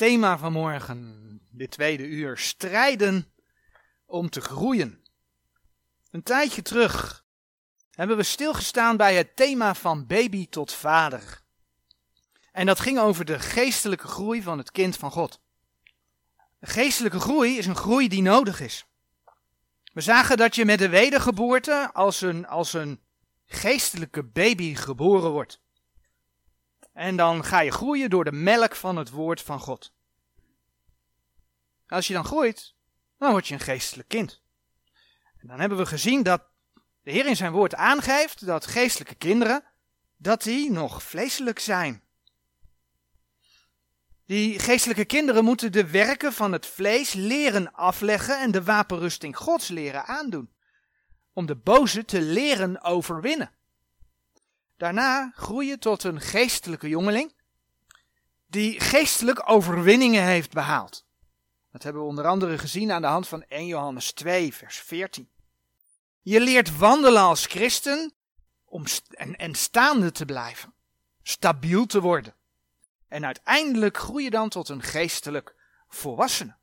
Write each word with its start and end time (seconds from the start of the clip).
thema 0.00 0.38
van 0.38 0.52
morgen, 0.52 1.40
dit 1.50 1.70
tweede 1.70 2.06
uur, 2.06 2.38
strijden 2.38 3.32
om 4.06 4.30
te 4.30 4.40
groeien. 4.40 5.02
Een 6.10 6.22
tijdje 6.22 6.62
terug 6.62 7.24
hebben 7.90 8.16
we 8.16 8.22
stilgestaan 8.22 8.96
bij 8.96 9.14
het 9.14 9.36
thema 9.36 9.74
van 9.74 10.06
baby 10.06 10.48
tot 10.48 10.72
vader. 10.72 11.42
En 12.52 12.66
dat 12.66 12.80
ging 12.80 12.98
over 12.98 13.24
de 13.24 13.38
geestelijke 13.38 14.06
groei 14.06 14.42
van 14.42 14.58
het 14.58 14.70
kind 14.70 14.96
van 14.96 15.10
God. 15.10 15.40
De 16.58 16.66
geestelijke 16.66 17.20
groei 17.20 17.58
is 17.58 17.66
een 17.66 17.76
groei 17.76 18.08
die 18.08 18.22
nodig 18.22 18.60
is. 18.60 18.86
We 19.92 20.00
zagen 20.00 20.36
dat 20.36 20.54
je 20.54 20.64
met 20.64 20.78
de 20.78 20.88
wedergeboorte 20.88 21.90
als 21.92 22.20
een, 22.20 22.46
als 22.46 22.72
een 22.72 23.00
geestelijke 23.46 24.24
baby 24.24 24.74
geboren 24.74 25.30
wordt. 25.30 25.60
En 27.00 27.16
dan 27.16 27.44
ga 27.44 27.60
je 27.60 27.70
groeien 27.70 28.10
door 28.10 28.24
de 28.24 28.32
melk 28.32 28.76
van 28.76 28.96
het 28.96 29.10
woord 29.10 29.42
van 29.42 29.60
God. 29.60 29.92
Als 31.86 32.06
je 32.06 32.12
dan 32.12 32.24
groeit, 32.24 32.74
dan 33.18 33.30
word 33.30 33.48
je 33.48 33.54
een 33.54 33.60
geestelijk 33.60 34.08
kind. 34.08 34.42
En 35.38 35.48
dan 35.48 35.60
hebben 35.60 35.78
we 35.78 35.86
gezien 35.86 36.22
dat 36.22 36.42
de 37.02 37.10
Heer 37.10 37.26
in 37.26 37.36
zijn 37.36 37.52
woord 37.52 37.74
aangeeft 37.74 38.46
dat 38.46 38.66
geestelijke 38.66 39.14
kinderen, 39.14 39.64
dat 40.16 40.42
die 40.42 40.70
nog 40.70 41.02
vleeselijk 41.02 41.58
zijn. 41.58 42.02
Die 44.26 44.58
geestelijke 44.58 45.04
kinderen 45.04 45.44
moeten 45.44 45.72
de 45.72 45.90
werken 45.90 46.32
van 46.32 46.52
het 46.52 46.66
vlees 46.66 47.12
leren 47.12 47.72
afleggen 47.72 48.40
en 48.40 48.50
de 48.50 48.62
wapenrusting 48.62 49.36
Gods 49.36 49.68
leren 49.68 50.04
aandoen. 50.04 50.54
Om 51.32 51.46
de 51.46 51.56
boze 51.56 52.04
te 52.04 52.20
leren 52.20 52.82
overwinnen. 52.82 53.58
Daarna 54.80 55.32
groeien 55.34 55.78
tot 55.78 56.02
een 56.02 56.20
geestelijke 56.20 56.88
jongeling 56.88 57.34
die 58.46 58.80
geestelijk 58.80 59.50
overwinningen 59.50 60.24
heeft 60.24 60.52
behaald. 60.52 61.06
Dat 61.72 61.82
hebben 61.82 62.02
we 62.02 62.08
onder 62.08 62.26
andere 62.26 62.58
gezien 62.58 62.92
aan 62.92 63.02
de 63.02 63.08
hand 63.08 63.28
van 63.28 63.42
1 63.42 63.66
Johannes 63.66 64.12
2, 64.12 64.54
vers 64.54 64.78
14. 64.78 65.30
Je 66.20 66.40
leert 66.40 66.76
wandelen 66.76 67.22
als 67.22 67.46
christen 67.46 68.12
om 68.64 68.84
en, 69.08 69.36
en 69.36 69.54
staande 69.54 70.12
te 70.12 70.24
blijven, 70.24 70.74
stabiel 71.22 71.86
te 71.86 72.00
worden. 72.00 72.34
En 73.08 73.24
uiteindelijk 73.24 73.96
groei 73.96 74.24
je 74.24 74.30
dan 74.30 74.48
tot 74.48 74.68
een 74.68 74.82
geestelijk 74.82 75.54
volwassene. 75.88 76.56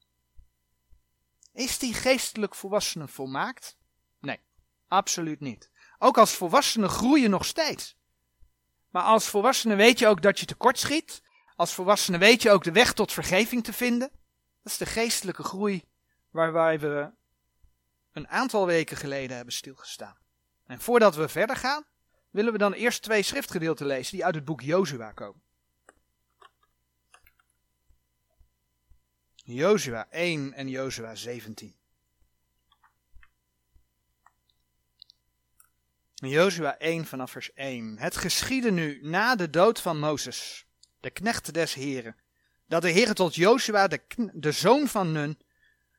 Is 1.53 1.77
die 1.77 1.93
geestelijk 1.93 2.55
volwassene 2.55 3.07
volmaakt? 3.07 3.77
Nee, 4.19 4.39
absoluut 4.87 5.39
niet. 5.39 5.71
Ook 5.97 6.17
als 6.17 6.31
volwassene 6.31 6.87
groeien 6.87 7.29
nog 7.29 7.45
steeds. 7.45 7.95
Maar 8.97 9.05
als 9.05 9.29
volwassene 9.29 9.75
weet 9.75 9.99
je 9.99 10.07
ook 10.07 10.21
dat 10.21 10.39
je 10.39 10.45
tekort 10.45 10.79
schiet. 10.79 11.21
Als 11.55 11.73
volwassene 11.73 12.17
weet 12.17 12.41
je 12.41 12.51
ook 12.51 12.63
de 12.63 12.71
weg 12.71 12.93
tot 12.93 13.13
vergeving 13.13 13.63
te 13.63 13.73
vinden. 13.73 14.09
Dat 14.63 14.71
is 14.71 14.77
de 14.77 14.85
geestelijke 14.85 15.43
groei 15.43 15.83
waar 16.29 16.79
we 16.79 17.11
een 18.11 18.27
aantal 18.27 18.65
weken 18.65 18.97
geleden 18.97 19.35
hebben 19.35 19.53
stilgestaan. 19.53 20.17
En 20.65 20.81
voordat 20.81 21.15
we 21.15 21.27
verder 21.27 21.55
gaan, 21.55 21.85
willen 22.29 22.51
we 22.51 22.57
dan 22.57 22.73
eerst 22.73 23.01
twee 23.01 23.23
schriftgedeelten 23.23 23.85
lezen 23.85 24.15
die 24.15 24.25
uit 24.25 24.35
het 24.35 24.45
boek 24.45 24.61
Jozua 24.61 25.11
komen. 25.11 25.41
Jozua 29.35 30.07
1 30.09 30.53
en 30.53 30.67
Jozua 30.67 31.15
17. 31.15 31.75
Jozua 36.25 36.77
1 36.77 37.05
vanaf 37.05 37.31
vers 37.31 37.53
1. 37.53 37.97
Het 37.99 38.17
geschiedde 38.17 38.71
nu 38.71 38.99
na 39.01 39.35
de 39.35 39.49
dood 39.49 39.81
van 39.81 39.99
Mozes, 39.99 40.65
de 40.99 41.09
knecht 41.09 41.53
des 41.53 41.73
Heren, 41.73 42.15
dat 42.67 42.81
de 42.81 42.91
Heere 42.91 43.13
tot 43.13 43.35
Jozua, 43.35 43.87
de, 43.87 44.01
de 44.33 44.51
zoon 44.51 44.87
van 44.87 45.11
Nun, 45.11 45.39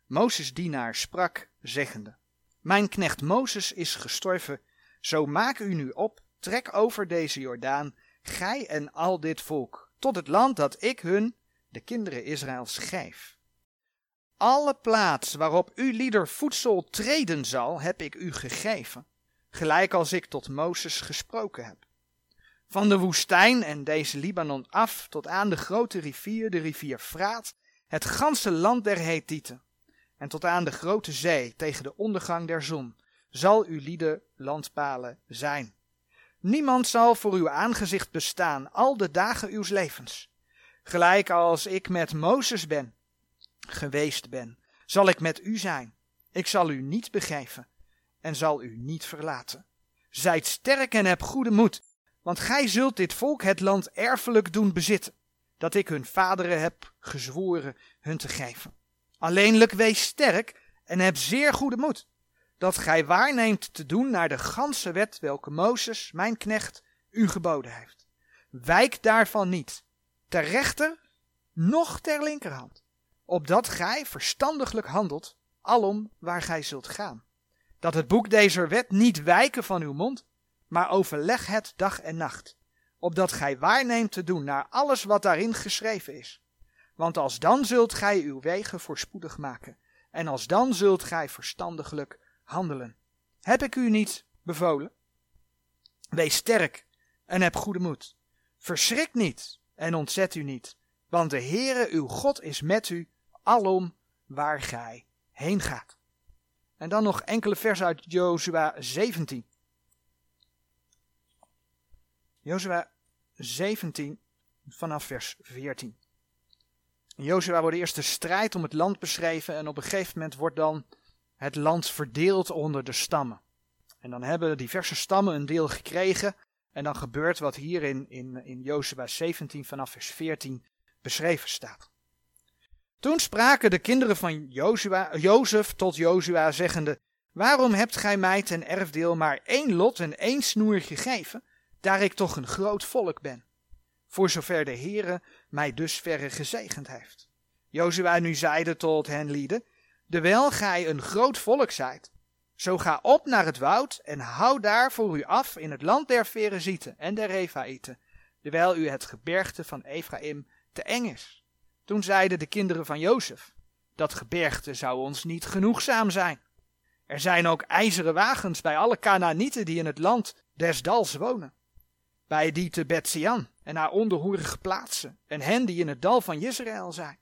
Mozes 0.07 0.55
dienaar, 0.55 0.95
sprak, 0.95 1.51
zeggende, 1.61 2.17
Mijn 2.61 2.89
knecht 2.89 3.23
Mozes 3.23 3.73
is 3.73 3.95
gestorven, 3.95 4.61
zo 5.01 5.27
maak 5.27 5.59
u 5.59 5.75
nu 5.75 5.91
op, 5.91 6.21
trek 6.39 6.75
over 6.75 7.09
deze 7.09 7.41
Jordaan, 7.41 7.95
gij 8.23 8.67
en 8.67 8.93
al 8.93 9.21
dit 9.21 9.41
volk, 9.41 9.93
tot 9.99 10.17
het 10.17 10.29
land 10.29 10.57
dat 10.57 10.83
ik 10.83 11.01
hun, 11.01 11.37
de 11.69 11.81
kinderen 11.81 12.25
Israëls, 12.25 12.79
geef. 12.79 13.39
Alle 14.37 14.75
plaats 14.75 15.35
waarop 15.35 15.71
u 15.75 15.93
lieder 15.93 16.29
voedsel 16.29 16.85
treden 16.85 17.45
zal, 17.45 17.81
heb 17.81 18.03
ik 18.03 18.15
u 18.15 18.33
gegeven, 18.33 19.07
gelijk 19.51 19.95
als 19.95 20.13
ik 20.13 20.27
tot 20.27 20.49
Mozes 20.49 21.01
gesproken 21.01 21.65
heb. 21.65 21.87
Van 22.69 22.89
de 22.89 22.99
woestijn 22.99 23.63
en 23.63 23.85
deze 23.85 24.19
Libanon 24.19 24.67
af 24.69 25.07
tot 25.09 25.27
aan 25.27 25.51
de 25.51 25.57
grote 25.57 25.99
rivier, 25.99 26.51
de 26.51 26.59
rivier 26.59 26.99
Fraat, 26.99 27.55
het 27.87 28.05
ganse 28.05 28.51
land 28.51 28.85
der 28.85 28.99
Hethieten, 28.99 29.63
en 30.17 30.29
tot 30.29 30.45
aan 30.45 30.65
de 30.65 30.73
grote 30.73 31.13
zee 31.13 31.57
tegen 31.57 31.83
de 31.83 31.97
ondergang 31.97 32.47
der 32.47 32.63
zon, 32.63 32.97
zal 33.31 33.65
uw 33.65 33.81
lieden 33.81 34.23
landpalen 34.37 35.19
zijn. 35.27 35.75
Niemand 36.41 36.87
zal 36.87 37.15
voor 37.15 37.33
uw 37.33 37.51
aangezicht 37.51 38.11
bestaan 38.11 38.73
al 38.73 38.97
de 38.97 39.11
dagen 39.11 39.55
uws 39.55 39.69
levens. 39.69 40.31
Gelijk 40.83 41.31
als 41.31 41.67
ik 41.67 41.89
met 41.89 42.15
Mozes 42.15 42.67
ben, 42.67 42.95
geweest 43.69 44.31
ben, 44.31 44.59
zal 44.87 45.09
ik 45.09 45.21
met 45.21 45.41
u 45.41 45.57
zijn. 45.57 45.95
Ik 46.33 46.47
zal 46.47 46.71
u 46.71 46.83
niet 46.83 47.11
begeven 47.11 47.69
en 48.21 48.37
zal 48.37 48.63
u 48.63 48.77
niet 48.77 49.05
verlaten. 49.05 49.67
Zijt 50.11 50.47
sterk 50.47 50.95
en 50.95 51.07
heb 51.07 51.23
goede 51.23 51.51
moed, 51.51 51.83
want 52.23 52.41
gij 52.41 52.69
zult 52.69 52.97
dit 52.97 53.15
volk 53.15 53.43
het 53.43 53.61
land 53.61 53.91
erfelijk 53.91 54.53
doen 54.53 54.73
bezitten, 54.73 55.15
dat 55.57 55.75
ik 55.75 55.89
hun 55.89 56.05
vaderen 56.05 56.61
heb 56.61 56.93
gezworen 57.01 57.77
hun 58.01 58.17
te 58.17 58.29
geven. 58.29 58.75
Alleenlijk 59.19 59.73
wees 59.73 60.03
sterk 60.03 60.61
en 60.85 60.99
heb 60.99 61.17
zeer 61.17 61.53
goede 61.53 61.77
moed, 61.77 62.09
dat 62.59 62.79
gij 62.79 63.07
waarneemt 63.07 63.75
te 63.75 63.87
doen 63.87 64.11
naar 64.11 64.29
de 64.29 64.39
ganse 64.39 64.93
wet 64.93 65.19
welke 65.19 65.51
Mozes, 65.51 66.13
mijn 66.13 66.37
knecht, 66.37 66.83
u 67.11 67.29
geboden 67.29 67.75
heeft. 67.75 68.07
Wijk 68.51 69.03
daarvan 69.03 69.49
niet, 69.49 69.85
ter 70.29 70.45
rechter, 70.45 71.01
noch 71.53 72.01
ter 72.01 72.23
linkerhand, 72.23 72.85
opdat 73.25 73.69
gij 73.69 74.07
verstandiglijk 74.07 74.87
handelt, 74.87 75.37
alom 75.61 76.11
waar 76.19 76.43
gij 76.43 76.63
zult 76.63 76.89
gaan. 76.89 77.25
Dat 77.79 77.95
het 77.95 78.09
boek 78.09 78.31
deze 78.31 78.67
wet 78.67 78.91
niet 78.91 79.23
wijken 79.23 79.65
van 79.65 79.83
uw 79.83 79.93
mond, 79.93 80.27
maar 80.67 80.91
overleg 80.91 81.47
het 81.47 81.73
dag 81.77 82.01
en 82.01 82.17
nacht, 82.17 82.57
opdat 82.99 83.33
gij 83.33 83.59
waarneemt 83.59 84.13
te 84.13 84.25
doen 84.25 84.45
naar 84.45 84.67
alles 84.71 85.05
wat 85.05 85.23
daarin 85.23 85.55
geschreven 85.55 86.19
is. 86.19 86.43
Want 86.95 87.17
als 87.17 87.39
dan 87.39 87.65
zult 87.65 87.95
gij 87.95 88.21
uw 88.21 88.41
wegen 88.41 88.81
voorspoedig 88.81 89.39
maken, 89.39 89.79
en 90.11 90.29
als 90.29 90.47
dan 90.47 90.75
zult 90.75 91.03
gij 91.05 91.29
verstandiglijk 91.29 92.19
handelen. 92.45 92.97
Heb 93.41 93.63
ik 93.63 93.77
u 93.77 93.91
niet 93.91 94.25
bevolen? 94.43 94.93
Wees 96.09 96.35
sterk 96.35 96.87
en 97.27 97.43
heb 97.43 97.57
goede 97.57 97.79
moed. 97.79 98.17
Verschrik 98.59 99.15
niet 99.15 99.61
en 99.75 99.95
ontzet 99.95 100.35
u 100.35 100.43
niet, 100.43 100.77
want 101.09 101.31
de 101.31 101.43
Heere 101.43 101.89
uw 101.91 102.07
God 102.07 102.43
is 102.43 102.61
met 102.61 102.89
u 102.89 103.09
alom 103.43 103.95
waar 104.27 104.63
gij 104.63 105.07
heen 105.31 105.61
gaat. 105.61 105.98
En 106.79 106.89
dan 106.89 107.03
nog 107.03 107.21
enkele 107.21 107.57
versen 107.57 107.87
uit 107.87 108.05
Jozua 108.09 108.75
17. 108.79 109.47
Jozua 112.41 112.91
17 113.35 114.21
vanaf 114.69 115.05
vers 115.05 115.37
14. 115.41 115.97
In 117.17 117.25
Jozua 117.25 117.61
wordt 117.61 117.77
eerst 117.77 117.95
de 117.95 118.03
strijd 118.03 118.55
om 118.55 118.63
het 118.63 118.73
land 118.73 118.99
beschreven 118.99 119.55
en 119.55 119.69
op 119.69 119.77
een 119.77 119.83
gegeven 119.83 120.13
moment 120.15 120.37
wordt 120.37 120.57
dan 120.57 120.87
het 121.37 121.57
land 121.57 121.91
verdeeld 121.91 122.51
onder 122.51 122.85
de 122.85 122.93
stammen. 122.93 123.41
En 123.99 124.11
dan 124.11 124.23
hebben 124.23 124.57
diverse 124.57 124.95
stammen 124.95 125.35
een 125.35 125.47
deel 125.47 125.69
gekregen 125.69 126.37
en 126.73 126.85
dan 126.85 126.97
gebeurt 126.97 127.39
wat 127.39 127.55
hier 127.55 127.83
in, 127.83 128.07
in, 128.09 128.45
in 128.45 128.63
Jozua 128.63 129.07
17 129.07 129.65
vanaf 129.65 129.91
vers 129.91 130.07
14 130.07 130.65
beschreven 131.01 131.49
staat. 131.49 131.88
Toen 133.01 133.19
spraken 133.19 133.71
de 133.71 133.79
kinderen 133.79 134.17
van 134.17 134.47
Jozua, 134.49 135.17
Jozef 135.17 135.73
tot 135.73 135.97
Jozua, 135.97 136.53
zeggende, 136.53 137.01
Waarom 137.33 137.73
hebt 137.73 137.97
gij 137.97 138.17
mij 138.17 138.43
ten 138.43 138.67
erfdeel 138.67 139.17
maar 139.17 139.41
één 139.45 139.75
lot 139.75 140.01
en 140.01 140.19
één 140.19 140.43
snoer 140.43 140.81
gegeven, 140.81 141.45
daar 141.81 142.03
ik 142.03 142.15
toch 142.15 142.37
een 142.37 142.47
groot 142.47 142.85
volk 142.85 143.21
ben? 143.21 143.45
Voor 144.07 144.31
zover 144.31 144.65
de 144.65 144.77
Heere 144.77 145.23
mij 145.49 145.75
dusverre 145.75 146.31
gezegend 146.31 146.89
heeft. 146.89 147.29
Jozua 147.69 148.19
nu 148.19 148.35
zeide 148.35 148.77
tot 148.77 149.07
hen 149.07 149.31
lieden, 149.31 149.65
Dewijl 150.11 150.51
gij 150.51 150.89
een 150.89 151.03
groot 151.03 151.39
volk 151.39 151.71
zijt, 151.71 152.11
zo 152.55 152.79
ga 152.79 152.99
op 153.03 153.27
naar 153.27 153.45
het 153.45 153.59
woud 153.59 154.01
en 154.05 154.19
hou 154.19 154.61
daar 154.61 154.93
voor 154.93 155.19
u 155.19 155.23
af 155.23 155.57
in 155.57 155.71
het 155.71 155.83
land 155.83 156.09
der 156.09 156.25
Ferezieten 156.25 156.99
en 156.99 157.15
der 157.15 157.27
Refaïten, 157.27 157.99
terwijl 158.43 158.77
u 158.77 158.89
het 158.89 159.05
gebergte 159.05 159.65
van 159.65 159.83
Ephraim 159.83 160.47
te 160.73 160.83
eng 160.83 161.05
is. 161.05 161.38
Toen 161.89 162.03
zeiden 162.03 162.39
de 162.39 162.47
kinderen 162.47 162.87
van 162.87 162.99
Jozef, 162.99 163.55
dat 163.95 164.15
gebergte 164.15 164.75
zou 164.75 164.99
ons 164.99 165.25
niet 165.25 165.47
genoegzaam 165.47 166.11
zijn. 166.11 166.41
Er 167.07 167.21
zijn 167.21 167.47
ook 167.47 167.63
ijzeren 167.63 168.15
wagens 168.15 168.61
bij 168.61 168.77
alle 168.77 168.99
Canaanieten 168.99 169.65
die 169.65 169.79
in 169.79 169.87
het 169.87 169.99
land 169.99 170.35
des 170.55 170.83
dals 170.83 171.15
wonen. 171.15 171.53
Bij 172.27 172.53
die 172.53 172.71
te 172.71 172.87
Betsian 172.87 173.49
en 173.63 173.77
haar 173.77 173.91
onderhoerige 173.91 174.59
plaatsen 174.59 175.19
en 175.27 175.41
hen 175.41 175.67
die 175.67 175.81
in 175.81 175.89
het 175.89 176.03
dal 176.03 176.21
van 176.21 176.43
Israël 176.43 176.93
zijn. 176.93 177.19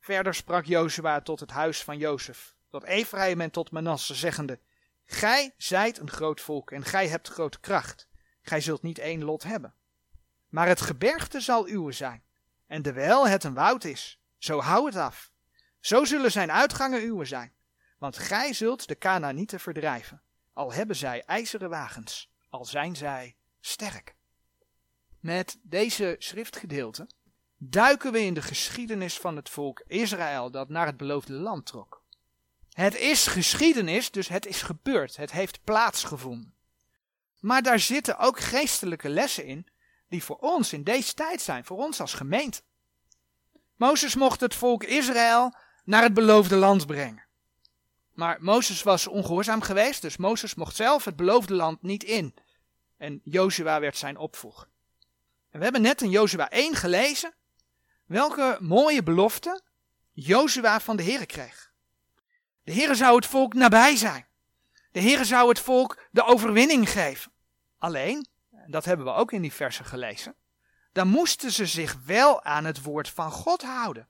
Verder 0.00 0.34
sprak 0.34 0.64
Jozua 0.64 1.20
tot 1.20 1.40
het 1.40 1.50
huis 1.50 1.82
van 1.82 1.98
Jozef, 1.98 2.54
tot 2.70 2.84
Ephraim 2.84 3.40
en 3.40 3.50
tot 3.50 3.70
Manasse, 3.70 4.14
zeggende, 4.14 4.58
Gij 5.04 5.54
zijt 5.56 5.98
een 5.98 6.10
groot 6.10 6.40
volk 6.40 6.70
en 6.70 6.84
gij 6.84 7.08
hebt 7.08 7.28
grote 7.28 7.60
kracht. 7.60 8.08
Gij 8.42 8.60
zult 8.60 8.82
niet 8.82 8.98
één 8.98 9.24
lot 9.24 9.42
hebben. 9.42 9.74
Maar 10.48 10.66
het 10.66 10.80
gebergte 10.80 11.40
zal 11.40 11.68
uwe 11.68 11.92
zijn. 11.92 12.26
En 12.68 12.82
dewijl 12.82 13.28
het 13.28 13.44
een 13.44 13.54
woud 13.54 13.84
is, 13.84 14.20
zo 14.38 14.60
hou 14.60 14.86
het 14.86 14.96
af. 14.96 15.30
Zo 15.80 16.04
zullen 16.04 16.32
zijn 16.32 16.50
uitgangen 16.50 17.04
uwe 17.04 17.24
zijn. 17.24 17.52
Want 17.98 18.18
gij 18.18 18.52
zult 18.52 18.88
de 18.88 18.98
Canaanieten 18.98 19.60
verdrijven, 19.60 20.22
al 20.52 20.72
hebben 20.72 20.96
zij 20.96 21.22
ijzeren 21.24 21.70
wagens, 21.70 22.30
al 22.50 22.64
zijn 22.64 22.96
zij 22.96 23.36
sterk. 23.60 24.14
Met 25.20 25.58
deze 25.62 26.16
schriftgedeelte 26.18 27.08
duiken 27.56 28.12
we 28.12 28.20
in 28.20 28.34
de 28.34 28.42
geschiedenis 28.42 29.18
van 29.18 29.36
het 29.36 29.48
volk 29.48 29.82
Israël 29.86 30.50
dat 30.50 30.68
naar 30.68 30.86
het 30.86 30.96
beloofde 30.96 31.32
land 31.32 31.66
trok. 31.66 32.02
Het 32.72 32.94
is 32.94 33.26
geschiedenis, 33.26 34.10
dus 34.10 34.28
het 34.28 34.46
is 34.46 34.62
gebeurd, 34.62 35.16
het 35.16 35.32
heeft 35.32 35.64
plaatsgevonden. 35.64 36.54
Maar 37.40 37.62
daar 37.62 37.78
zitten 37.78 38.18
ook 38.18 38.40
geestelijke 38.40 39.08
lessen 39.08 39.44
in 39.44 39.66
die 40.08 40.24
voor 40.24 40.36
ons 40.36 40.72
in 40.72 40.82
deze 40.82 41.14
tijd 41.14 41.40
zijn, 41.40 41.64
voor 41.64 41.76
ons 41.76 42.00
als 42.00 42.14
gemeente. 42.14 42.62
Mozes 43.76 44.14
mocht 44.14 44.40
het 44.40 44.54
volk 44.54 44.84
Israël 44.84 45.54
naar 45.84 46.02
het 46.02 46.14
beloofde 46.14 46.56
land 46.56 46.86
brengen. 46.86 47.26
Maar 48.12 48.36
Mozes 48.40 48.82
was 48.82 49.06
ongehoorzaam 49.06 49.60
geweest, 49.60 50.02
dus 50.02 50.16
Mozes 50.16 50.54
mocht 50.54 50.76
zelf 50.76 51.04
het 51.04 51.16
beloofde 51.16 51.54
land 51.54 51.82
niet 51.82 52.04
in. 52.04 52.34
En 52.96 53.20
Jozua 53.24 53.80
werd 53.80 53.96
zijn 53.96 54.16
opvolger. 54.16 54.68
En 55.50 55.58
we 55.58 55.64
hebben 55.64 55.82
net 55.82 56.02
in 56.02 56.10
Jozua 56.10 56.50
1 56.50 56.74
gelezen 56.74 57.34
welke 58.06 58.58
mooie 58.60 59.02
belofte 59.02 59.60
Jozua 60.12 60.80
van 60.80 60.96
de 60.96 61.02
Heer 61.02 61.26
kreeg. 61.26 61.72
De 62.64 62.72
Heer 62.72 62.94
zou 62.94 63.16
het 63.16 63.26
volk 63.26 63.54
nabij 63.54 63.96
zijn. 63.96 64.26
De 64.92 65.00
Heer 65.00 65.24
zou 65.24 65.48
het 65.48 65.58
volk 65.58 66.08
de 66.10 66.24
overwinning 66.24 66.90
geven. 66.90 67.32
Alleen, 67.78 68.26
dat 68.70 68.84
hebben 68.84 69.06
we 69.06 69.12
ook 69.12 69.32
in 69.32 69.42
die 69.42 69.52
versen 69.52 69.84
gelezen, 69.84 70.34
dan 70.92 71.08
moesten 71.08 71.50
ze 71.52 71.66
zich 71.66 71.96
wel 72.04 72.42
aan 72.42 72.64
het 72.64 72.82
woord 72.82 73.08
van 73.08 73.30
God 73.30 73.62
houden. 73.62 74.08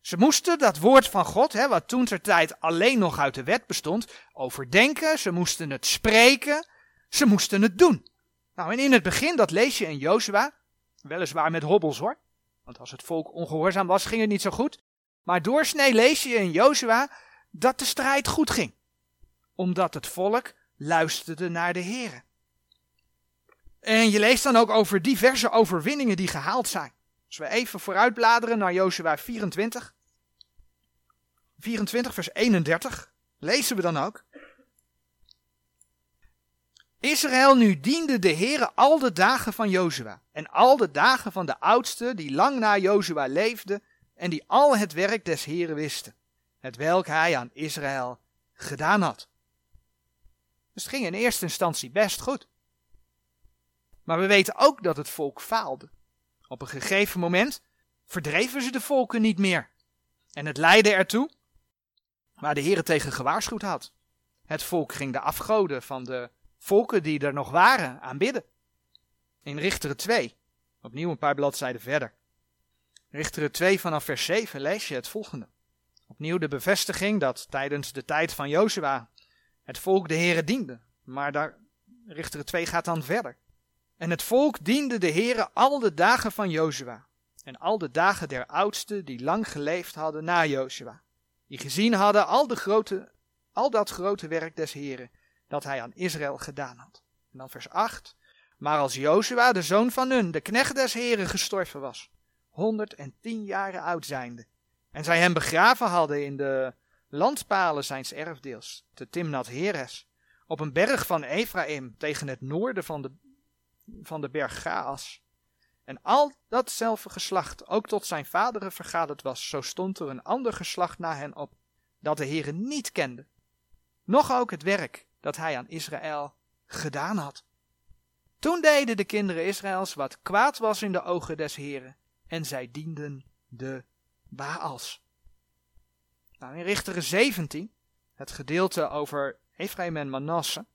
Ze 0.00 0.16
moesten 0.16 0.58
dat 0.58 0.78
woord 0.78 1.08
van 1.08 1.24
God, 1.24 1.52
hè, 1.52 1.68
wat 1.68 1.88
toen 1.88 2.04
ter 2.04 2.20
tijd 2.20 2.60
alleen 2.60 2.98
nog 2.98 3.18
uit 3.18 3.34
de 3.34 3.42
wet 3.42 3.66
bestond, 3.66 4.06
overdenken, 4.32 5.18
ze 5.18 5.30
moesten 5.30 5.70
het 5.70 5.86
spreken, 5.86 6.66
ze 7.08 7.26
moesten 7.26 7.62
het 7.62 7.78
doen. 7.78 8.06
Nou, 8.54 8.72
en 8.72 8.78
in 8.78 8.92
het 8.92 9.02
begin, 9.02 9.36
dat 9.36 9.50
lees 9.50 9.78
je 9.78 9.86
in 9.86 9.98
Jozua, 9.98 10.54
weliswaar 11.00 11.50
met 11.50 11.62
hobbels 11.62 11.98
hoor, 11.98 12.18
want 12.64 12.78
als 12.78 12.90
het 12.90 13.02
volk 13.02 13.32
ongehoorzaam 13.32 13.86
was, 13.86 14.04
ging 14.04 14.20
het 14.20 14.30
niet 14.30 14.42
zo 14.42 14.50
goed. 14.50 14.82
Maar 15.22 15.42
doorsnee 15.42 15.94
lees 15.94 16.22
je 16.22 16.34
in 16.34 16.50
Jozua 16.50 17.10
dat 17.50 17.78
de 17.78 17.84
strijd 17.84 18.28
goed 18.28 18.50
ging, 18.50 18.74
omdat 19.54 19.94
het 19.94 20.06
volk 20.06 20.52
luisterde 20.76 21.48
naar 21.48 21.72
de 21.72 21.80
Heer. 21.80 22.24
En 23.82 24.10
je 24.10 24.18
leest 24.18 24.42
dan 24.42 24.56
ook 24.56 24.70
over 24.70 25.02
diverse 25.02 25.50
overwinningen 25.50 26.16
die 26.16 26.28
gehaald 26.28 26.68
zijn. 26.68 26.92
Als 27.26 27.36
we 27.36 27.48
even 27.48 27.80
vooruitbladeren 27.80 28.58
naar 28.58 28.72
Jozua 28.72 29.18
24. 29.18 29.94
24 31.58 32.14
vers 32.14 32.32
31 32.32 33.12
lezen 33.38 33.76
we 33.76 33.82
dan 33.82 33.96
ook. 33.96 34.24
Israël 37.00 37.54
nu 37.54 37.80
diende 37.80 38.18
de 38.18 38.34
Heere 38.34 38.72
al 38.74 38.98
de 38.98 39.12
dagen 39.12 39.52
van 39.52 39.70
Jozua 39.70 40.22
en 40.32 40.50
al 40.50 40.76
de 40.76 40.90
dagen 40.90 41.32
van 41.32 41.46
de 41.46 41.60
oudsten 41.60 42.16
die 42.16 42.32
lang 42.32 42.58
na 42.58 42.78
Jozua 42.78 43.26
leefden 43.26 43.82
en 44.14 44.30
die 44.30 44.44
al 44.46 44.76
het 44.76 44.92
werk 44.92 45.24
des 45.24 45.44
Heeren 45.44 45.74
wisten, 45.74 46.14
het 46.58 46.76
welk 46.76 47.06
hij 47.06 47.36
aan 47.36 47.50
Israël 47.52 48.20
gedaan 48.52 49.02
had. 49.02 49.28
Dus 50.72 50.82
het 50.82 50.92
ging 50.92 51.06
in 51.06 51.14
eerste 51.14 51.44
instantie 51.44 51.90
best 51.90 52.20
goed. 52.20 52.50
Maar 54.12 54.20
we 54.20 54.26
weten 54.26 54.56
ook 54.56 54.82
dat 54.82 54.96
het 54.96 55.08
volk 55.08 55.40
faalde. 55.40 55.88
Op 56.48 56.62
een 56.62 56.68
gegeven 56.68 57.20
moment 57.20 57.62
verdreven 58.04 58.62
ze 58.62 58.70
de 58.70 58.80
volken 58.80 59.22
niet 59.22 59.38
meer. 59.38 59.70
En 60.32 60.46
het 60.46 60.56
leidde 60.56 60.92
ertoe 60.92 61.30
waar 62.34 62.54
de 62.54 62.60
Heer 62.60 62.82
tegen 62.82 63.12
gewaarschuwd 63.12 63.62
had. 63.62 63.92
Het 64.46 64.62
volk 64.62 64.92
ging 64.92 65.12
de 65.12 65.20
afgoden 65.20 65.82
van 65.82 66.04
de 66.04 66.30
volken 66.58 67.02
die 67.02 67.18
er 67.18 67.32
nog 67.32 67.50
waren 67.50 68.00
aanbidden. 68.00 68.44
In 69.42 69.58
Richteren 69.58 69.96
2, 69.96 70.36
opnieuw 70.82 71.10
een 71.10 71.18
paar 71.18 71.34
bladzijden 71.34 71.80
verder. 71.80 72.14
Richteren 73.10 73.52
2 73.52 73.80
vanaf 73.80 74.04
vers 74.04 74.24
7 74.24 74.60
lees 74.60 74.88
je 74.88 74.94
het 74.94 75.08
volgende. 75.08 75.48
Opnieuw 76.06 76.38
de 76.38 76.48
bevestiging 76.48 77.20
dat 77.20 77.50
tijdens 77.50 77.92
de 77.92 78.04
tijd 78.04 78.32
van 78.34 78.48
Jozua 78.48 79.10
het 79.62 79.78
volk 79.78 80.08
de 80.08 80.16
Heere 80.16 80.44
diende. 80.44 80.80
Maar 81.02 81.32
daar, 81.32 81.58
Richteren 82.06 82.46
2 82.46 82.66
gaat 82.66 82.84
dan 82.84 83.02
verder. 83.02 83.36
En 84.02 84.10
het 84.10 84.22
volk 84.22 84.64
diende 84.64 84.98
de 84.98 85.10
Heere 85.10 85.50
al 85.52 85.78
de 85.78 85.94
dagen 85.94 86.32
van 86.32 86.50
Jozua. 86.50 87.06
En 87.44 87.56
al 87.56 87.78
de 87.78 87.90
dagen 87.90 88.28
der 88.28 88.46
oudsten 88.46 89.04
die 89.04 89.22
lang 89.22 89.48
geleefd 89.48 89.94
hadden 89.94 90.24
na 90.24 90.46
Jozua. 90.46 91.02
Die 91.46 91.58
gezien 91.58 91.92
hadden 91.94 92.26
al, 92.26 92.46
de 92.46 92.56
grote, 92.56 93.12
al 93.52 93.70
dat 93.70 93.90
grote 93.90 94.28
werk 94.28 94.56
des 94.56 94.72
Heeren 94.72 95.10
dat 95.48 95.64
hij 95.64 95.82
aan 95.82 95.92
Israël 95.94 96.38
gedaan 96.38 96.76
had. 96.76 97.02
En 97.32 97.38
dan 97.38 97.50
vers 97.50 97.68
8. 97.68 98.16
Maar 98.56 98.78
als 98.78 98.94
Jozua, 98.94 99.52
de 99.52 99.62
zoon 99.62 99.90
van 99.90 100.08
Nun, 100.08 100.30
de 100.30 100.40
knecht 100.40 100.74
des 100.74 100.92
Heren, 100.92 101.26
gestorven 101.26 101.80
was, 101.80 102.10
110 102.48 103.44
jaren 103.44 103.82
oud 103.82 104.06
zijnde, 104.06 104.46
en 104.90 105.04
zij 105.04 105.18
hem 105.18 105.32
begraven 105.32 105.86
hadden 105.86 106.24
in 106.24 106.36
de 106.36 106.74
landpalen 107.08 107.84
zijns 107.84 108.12
erfdeels, 108.12 108.86
te 108.94 109.08
Timnat 109.08 109.46
Heres, 109.46 110.08
op 110.46 110.60
een 110.60 110.72
berg 110.72 111.06
van 111.06 111.22
Ephraim, 111.22 111.94
tegen 111.98 112.28
het 112.28 112.40
noorden 112.40 112.84
van 112.84 113.02
de, 113.02 113.12
van 114.02 114.20
de 114.20 114.30
berg 114.30 114.62
Gaas. 114.62 115.22
En 115.84 116.02
al 116.02 116.32
datzelfde 116.48 117.10
geslacht 117.10 117.66
ook 117.66 117.86
tot 117.86 118.06
zijn 118.06 118.26
vaderen 118.26 118.72
vergaderd 118.72 119.22
was, 119.22 119.48
zo 119.48 119.60
stond 119.60 119.98
er 119.98 120.08
een 120.08 120.22
ander 120.22 120.52
geslacht 120.52 120.98
na 120.98 121.16
hen 121.16 121.36
op, 121.36 121.54
dat 121.98 122.16
de 122.16 122.26
Heere 122.26 122.52
niet 122.52 122.92
kende, 122.92 123.26
noch 124.04 124.32
ook 124.32 124.50
het 124.50 124.62
werk 124.62 125.06
dat 125.20 125.36
hij 125.36 125.56
aan 125.56 125.68
Israël 125.68 126.34
gedaan 126.66 127.16
had. 127.16 127.44
Toen 128.38 128.60
deden 128.60 128.96
de 128.96 129.04
kinderen 129.04 129.44
Israëls 129.44 129.94
wat 129.94 130.22
kwaad 130.22 130.58
was 130.58 130.82
in 130.82 130.92
de 130.92 131.02
ogen 131.02 131.36
des 131.36 131.54
Heren, 131.54 131.96
en 132.26 132.44
zij 132.44 132.70
dienden 132.70 133.24
de 133.48 133.84
Baals. 134.28 135.02
Nou, 136.38 136.56
in 136.56 136.62
Richteren 136.62 137.02
17, 137.02 137.72
het 138.14 138.30
gedeelte 138.30 138.88
over 138.88 139.38
Ephraim 139.56 139.96
en 139.96 140.10
Manasse, 140.10 140.66